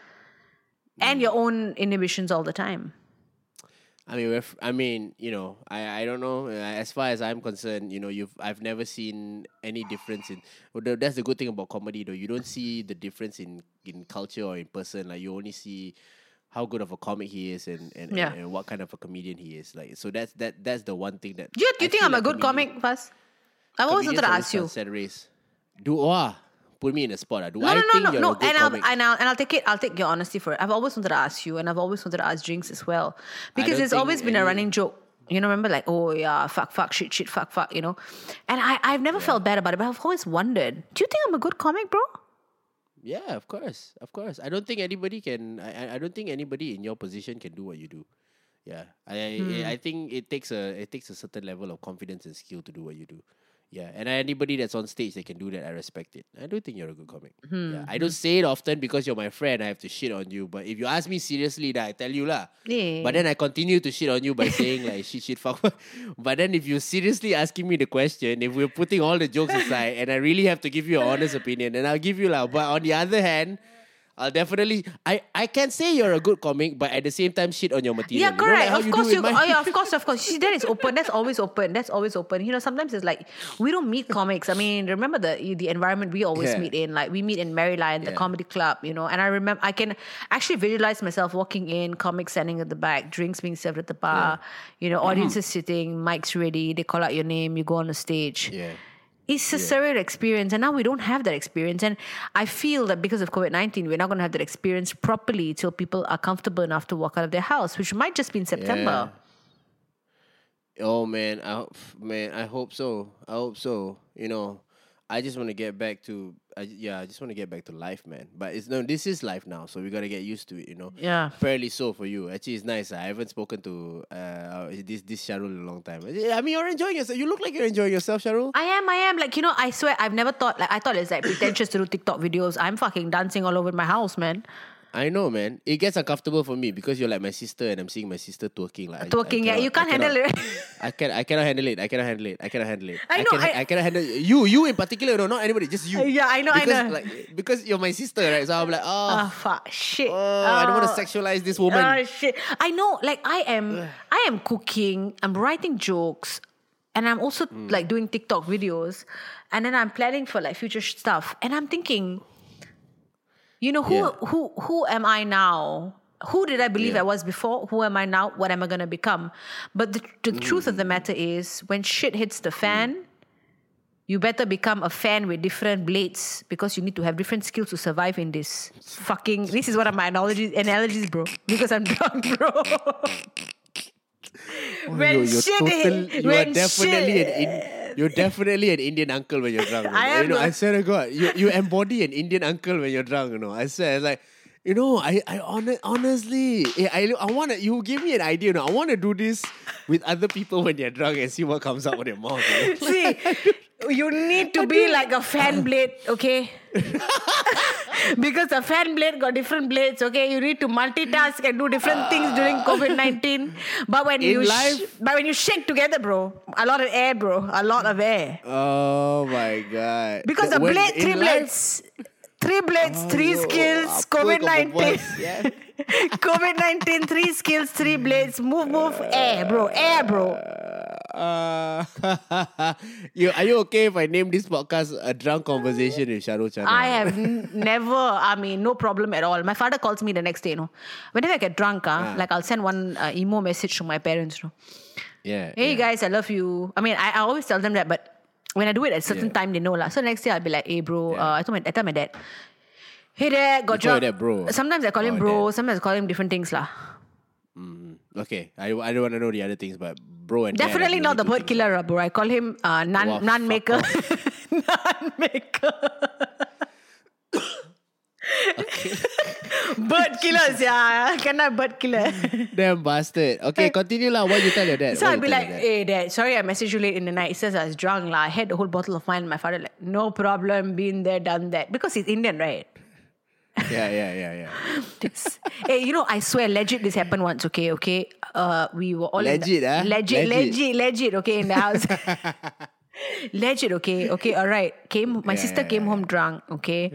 [1.01, 2.93] and your own inhibitions all the time.
[4.09, 6.47] I mean, I mean, you know, I, I don't know.
[6.47, 10.43] Uh, as far as I'm concerned, you know, you've I've never seen any difference in.
[10.73, 12.13] Well, that's the good thing about comedy, though.
[12.13, 15.09] You don't see the difference in in culture or in person.
[15.09, 15.97] Like you only see
[16.51, 18.31] how good of a comic he is and and, Yeah.
[18.31, 19.75] and, and what kind of a comedian he is.
[19.75, 21.51] Like so, that's that that's the one thing that.
[21.53, 23.11] Do you, do you think I'm a like good comedian- comic, Faz?
[23.79, 24.67] I've always wanted to ask you.
[24.69, 25.29] set race.
[25.83, 26.39] Do ah,
[26.81, 27.43] put me in a spot.
[27.45, 27.51] ah.
[27.51, 28.39] Do No, I no, think no, no, no.
[28.41, 29.63] And I'll, and I'll and I'll take it.
[29.67, 30.59] I'll take your honesty for it.
[30.61, 33.17] I've always wanted to ask you, and I've always wanted to ask Jinx as well,
[33.55, 35.03] because there's always been a running joke.
[35.29, 37.75] You know, remember like, oh yeah, fuck, fuck, shit, shit, fuck, fuck.
[37.75, 37.97] You know,
[38.49, 40.85] and I I've never felt bad about it, but I've always wondered.
[40.95, 42.01] Do you think I'm a good comic, bro?
[43.03, 44.41] Yeah, of course, of course.
[44.43, 45.61] I don't think anybody can.
[45.61, 48.05] I, I- I don't think anybody in your position can do what you do.
[48.65, 49.51] Yeah, I, Hmm.
[49.63, 52.63] I, I think it takes a it takes a certain level of confidence and skill
[52.63, 53.23] to do what you do.
[53.71, 56.25] Yeah, and anybody that's on stage that can do that, I respect it.
[56.41, 57.33] I do think you're a good comic.
[57.49, 57.75] Hmm.
[57.75, 59.63] Yeah, I don't say it often because you're my friend.
[59.63, 60.47] I have to shit on you.
[60.47, 62.47] But if you ask me seriously, then I tell you lah.
[62.65, 63.03] Yeah.
[63.03, 65.59] But then I continue to shit on you by saying like shit, shit, fuck.
[65.59, 65.75] fuck.
[66.17, 69.55] But then if you're seriously asking me the question, if we're putting all the jokes
[69.55, 72.29] aside, and I really have to give you an honest opinion, then I'll give you
[72.29, 72.47] lah.
[72.47, 73.59] But on the other hand,
[74.19, 77.53] I'll definitely I I can say you're a good comic, but at the same time
[77.53, 78.33] shit on your Yeah, material.
[78.33, 78.73] You know, like correct.
[78.73, 79.21] of you course, you.
[79.23, 80.23] Oh yeah, of course, of course.
[80.23, 80.95] See, that is open.
[80.95, 81.75] That's always open.
[81.75, 82.41] That's always open.
[82.45, 84.49] You know, sometimes it's like we don't meet comics.
[84.49, 86.59] I mean, remember the the environment we always Yeah.
[86.65, 86.95] meet in.
[86.97, 88.17] Like we meet in Merry Lion, the Yeah.
[88.17, 88.79] comedy club.
[88.81, 89.93] You know, and I remember I can
[90.31, 93.95] actually visualize myself walking in, comics standing at the back, drinks being served at the
[93.95, 94.41] bar.
[94.81, 95.61] You know, audiences mm-hmm.
[95.61, 96.73] sitting, mics ready.
[96.73, 97.57] They call out your name.
[97.61, 98.49] You go on the stage.
[98.49, 98.73] Yeah.
[99.29, 101.83] It's a surreal experience, and now we don't have that experience.
[101.83, 101.97] And
[102.37, 105.53] I feel that because of COVID nineteen, we're not going to have that experience properly
[105.53, 108.39] till people are comfortable enough to walk out of their house, which might just be
[108.39, 109.11] in September.
[110.79, 113.11] Oh man, I hope, man, I hope so.
[113.27, 113.99] I hope so.
[114.15, 114.61] You know,
[115.09, 117.65] I just want to get back to, I, yeah, I just want to get back
[117.67, 118.27] to life, man.
[118.37, 120.69] But it's no, this is life now, so we gotta get used to it.
[120.69, 120.93] You know.
[120.97, 121.31] Yeah.
[121.31, 122.29] Fairly so for you.
[122.29, 122.91] Actually, it's nice.
[122.91, 126.03] I haven't spoken to uh this this Sharul in a long time.
[126.05, 127.19] I mean, you're enjoying yourself.
[127.19, 128.51] You look like you're enjoying yourself, Sharul.
[128.55, 129.17] I am, I am.
[129.17, 131.79] Like, you know, I swear I've never thought like I thought it's like pretentious to
[131.79, 132.57] do TikTok videos.
[132.61, 134.45] I'm fucking dancing all over my house, man.
[134.97, 135.61] I know, man.
[135.67, 138.49] It gets uncomfortable for me because you're like my sister, and I'm seeing my sister
[138.49, 138.89] twerking.
[138.89, 139.53] Like I- I Twerking, yeah.
[139.61, 140.35] cannot- You can't cannot- handle it.
[140.81, 141.77] I can I cannot handle it.
[141.85, 142.37] I cannot handle it.
[142.41, 143.01] I cannot handle it.
[143.11, 144.39] I know, Can, I- I, cannot handle you.
[144.47, 145.67] You in particular, no, not anybody.
[145.69, 146.01] Just you.
[146.05, 146.95] Yeah, I know, I because, know.
[146.97, 148.47] Like because you're my sister, right?
[148.47, 150.09] So I'm like, oh, Oh fuck shit.
[150.11, 151.05] oh, I don't want to Oh.
[151.05, 151.85] sexualize this woman.
[151.85, 152.35] Oh shit!
[152.59, 155.13] I know, like I am, I am cooking.
[155.23, 156.41] I'm writing jokes,
[156.97, 157.69] and I'm also Hmm.
[157.69, 159.05] like doing TikTok videos,
[159.53, 161.37] and then I'm planning for like future stuff.
[161.43, 162.23] And I'm thinking,
[163.61, 164.11] you know, who Yeah.
[164.29, 165.95] who who am I now?
[166.29, 167.01] Who did I believe Yeah.
[167.01, 167.67] I was before?
[167.67, 168.31] Who am I now?
[168.37, 169.31] What am I gonna become?
[169.75, 170.41] But the, the mm.
[170.41, 172.55] truth of the matter is, when shit hits the mm.
[172.55, 172.97] fan.
[174.09, 177.71] You better become a fan with different blades because you need to have different skills
[177.71, 179.47] to survive in this fucking.
[179.47, 181.25] This is one of my analogies, analogies, bro.
[181.49, 182.51] Because I'm drunk, bro.
[182.55, 182.93] Oh,
[184.87, 187.51] when you're, you're shit, total- hit- you are when definitely shit, an in,
[187.97, 189.89] you're definitely an Indian uncle when you're drunk.
[189.89, 192.91] I am You know, I swear to God, you you embody an Indian uncle when
[192.93, 193.33] you're drunk.
[193.33, 194.21] You know, I swear, like.
[194.67, 198.21] You know, I, I hon- honestly, eh, I, I want to, you give me an
[198.21, 198.49] idea.
[198.49, 199.45] You know, I want to do this
[199.87, 202.43] with other people when they're drunk and see what comes out of their mouth.
[202.65, 202.75] you know.
[202.75, 203.17] See,
[203.91, 206.51] you need to be like a fan blade, okay?
[208.19, 210.33] because a fan blade got different blades, okay?
[210.33, 213.55] You need to multitask and do different things during COVID nineteen.
[213.89, 217.15] But when In you, sh- but when you shake together, bro, a lot of air,
[217.15, 218.41] bro, a lot of air.
[218.45, 220.23] Oh my god!
[220.27, 221.83] Because the When- blade, in three life- blades,
[222.47, 224.99] three blades, three Oh, skills, COVID 19.
[225.19, 225.51] yeah?
[226.27, 230.39] COVID 19, three skills, three blades, move, move, air, bro, air, bro.
[231.17, 231.85] Uh,
[233.15, 236.71] you, are you okay if I name this podcast a drunk conversation with Sharul Channa?
[236.71, 239.43] I have n- never, I mean, no problem at all.
[239.43, 240.71] My father calls me the next day, you know.
[241.13, 244.43] Whenever I get drunk, uh, like I'll send one uh, emo message to my parents,
[244.43, 244.53] you know.
[245.25, 245.53] Yeah.
[245.57, 245.79] Hey yeah.
[245.79, 246.73] guys, I love you.
[246.77, 248.16] I mean, I, I always tell them that, but
[248.57, 249.37] when I do it at a certain Yeah.
[249.37, 249.93] time, they know lah.
[249.93, 251.21] So next year I'll be like, hey bro, Yeah.
[251.21, 252.11] uh, I told my, I tell my dad,
[253.13, 254.49] hey dad, got You call dad bro?
[254.49, 255.37] Sometimes I call him Oh, bro.
[255.47, 255.55] dad.
[255.61, 256.67] Sometimes I call him different things lah.
[258.17, 261.01] Okay, I, I don't want to know the other things, but bro and dad Definitely
[261.05, 261.99] not the bird killer, bro.
[262.01, 263.77] I call him uh, nan Wow, nan maker.
[264.51, 265.77] nan maker.
[269.79, 271.17] bird killers, yeah.
[271.19, 272.13] Kena bird killer.
[272.55, 273.41] Damn bastard.
[273.41, 274.25] Okay, continue lah.
[274.25, 274.99] What you tell your dad?
[274.99, 277.29] So I'd be like, hey dad, sorry I messaged you late in the night.
[277.29, 278.11] He says I was drunk.
[278.11, 278.27] lah.
[278.27, 279.29] I had the whole bottle of wine.
[279.29, 281.71] My father like, no problem, been there, done that.
[281.73, 282.67] Because he's Indian, right?
[283.71, 285.09] Yeah, yeah, yeah, yeah.
[285.67, 287.47] hey, you know, I swear, legit, this happened once.
[287.47, 288.07] Okay, okay.
[288.35, 289.83] Uh, we were all Legit, the, ah?
[289.83, 290.53] legit, Legit.
[290.53, 291.15] legit, legit.
[291.15, 291.87] Okay, in the house.
[293.33, 293.73] Legit.
[293.73, 294.35] Okay, okay.
[294.35, 294.73] All right.
[294.89, 295.23] Came.
[295.25, 295.89] My Yeah, sister yeah, came yeah.
[295.91, 296.43] home drunk.
[296.51, 296.93] Okay.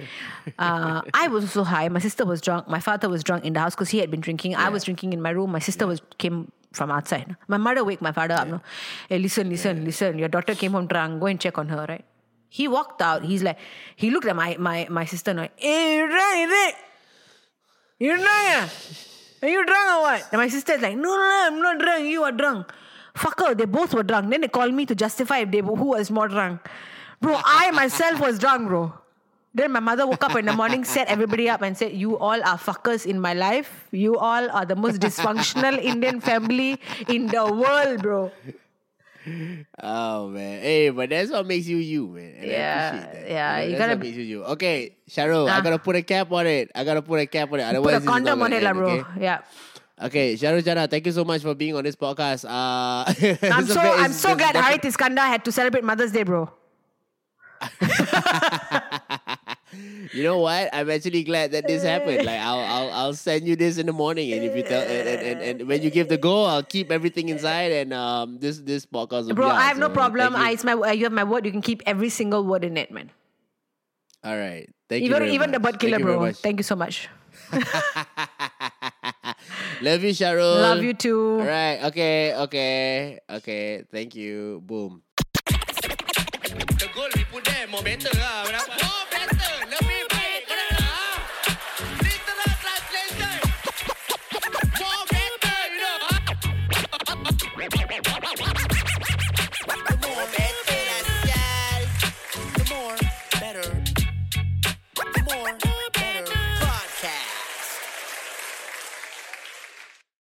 [0.58, 1.88] Uh, I was also high.
[1.90, 2.68] My sister was drunk.
[2.68, 4.56] My father was drunk in the house because he had been drinking.
[4.56, 5.52] I was drinking in my room.
[5.52, 7.36] My sister was came from outside.
[7.48, 8.48] My mother wake my father up.
[8.48, 8.62] No,
[9.10, 10.18] hey, listen, listen, listen.
[10.18, 11.20] Your daughter came home drunk.
[11.20, 11.86] Go and check on her.
[11.88, 12.06] Right.
[12.50, 13.24] He walked out.
[13.24, 13.58] He's like,
[13.96, 15.34] he looked at my my my sister.
[15.34, 16.76] No, hey, you drunk, is it?
[18.00, 18.30] You drunk?
[18.30, 18.70] ah?
[19.44, 20.28] Are you drunk or what?
[20.32, 22.06] And my sister's like, no, no, no, I'm not drunk.
[22.06, 22.72] You are drunk.
[23.16, 24.30] Fucker, they both were drunk.
[24.30, 26.62] Then they called me to justify if they who was more drunk.
[27.20, 28.94] Bro, I myself was drunk, bro.
[29.54, 32.42] Then my mother woke up in the morning, set everybody up, and said, "You all
[32.42, 33.88] are fuckers in my life.
[33.92, 38.32] You all are the most dysfunctional Indian family in the world, bro."
[39.84, 42.34] Oh man, hey, but that's what makes you you, man.
[42.40, 43.30] And Yeah, appreciate that.
[43.30, 44.44] yeah, know, you that's gotta what be- makes you you.
[44.46, 45.62] Okay, Sharul, I Ah.
[45.62, 46.72] gotta put a cap on it.
[46.74, 47.64] I gotta put a cap on it.
[47.64, 48.90] Put Otherwise, a is not condom on it, end, bro.
[48.90, 49.04] okay?
[49.22, 49.40] Yeah.
[50.02, 52.46] Okay, Sharul Channa, thank you so much for being on this podcast.
[52.46, 53.06] Uh,
[53.54, 56.50] I'm so very- I'm so glad Harith Iskandar had to celebrate Mother's Day, bro.
[60.12, 60.68] You know what?
[60.74, 62.26] I'm actually glad that this happened.
[62.26, 65.08] Like I'll I'll I'll send you this in the morning, and if you tell and,
[65.08, 68.60] and, and, and when you give the go, I'll keep everything inside, and um this
[68.60, 70.36] this podcast will Bro, I have no problem.
[70.36, 70.54] I, you.
[70.56, 71.46] it's my uh, you have my word.
[71.46, 73.12] You can keep every single word in it, man.
[74.26, 75.10] All right, thank you.
[75.10, 75.74] Even very even the much.
[75.74, 76.32] bird killer, Thank bro.
[76.34, 77.08] Thank you so much.
[79.82, 80.62] Love you, Sharul.
[80.62, 81.40] Love you too.
[81.40, 81.84] All right.
[81.86, 82.36] Okay.
[82.36, 83.20] Okay.
[83.30, 83.84] Okay.
[83.92, 84.62] Thank you.
[84.66, 85.02] Boom.
[85.46, 88.10] The goal we put there more better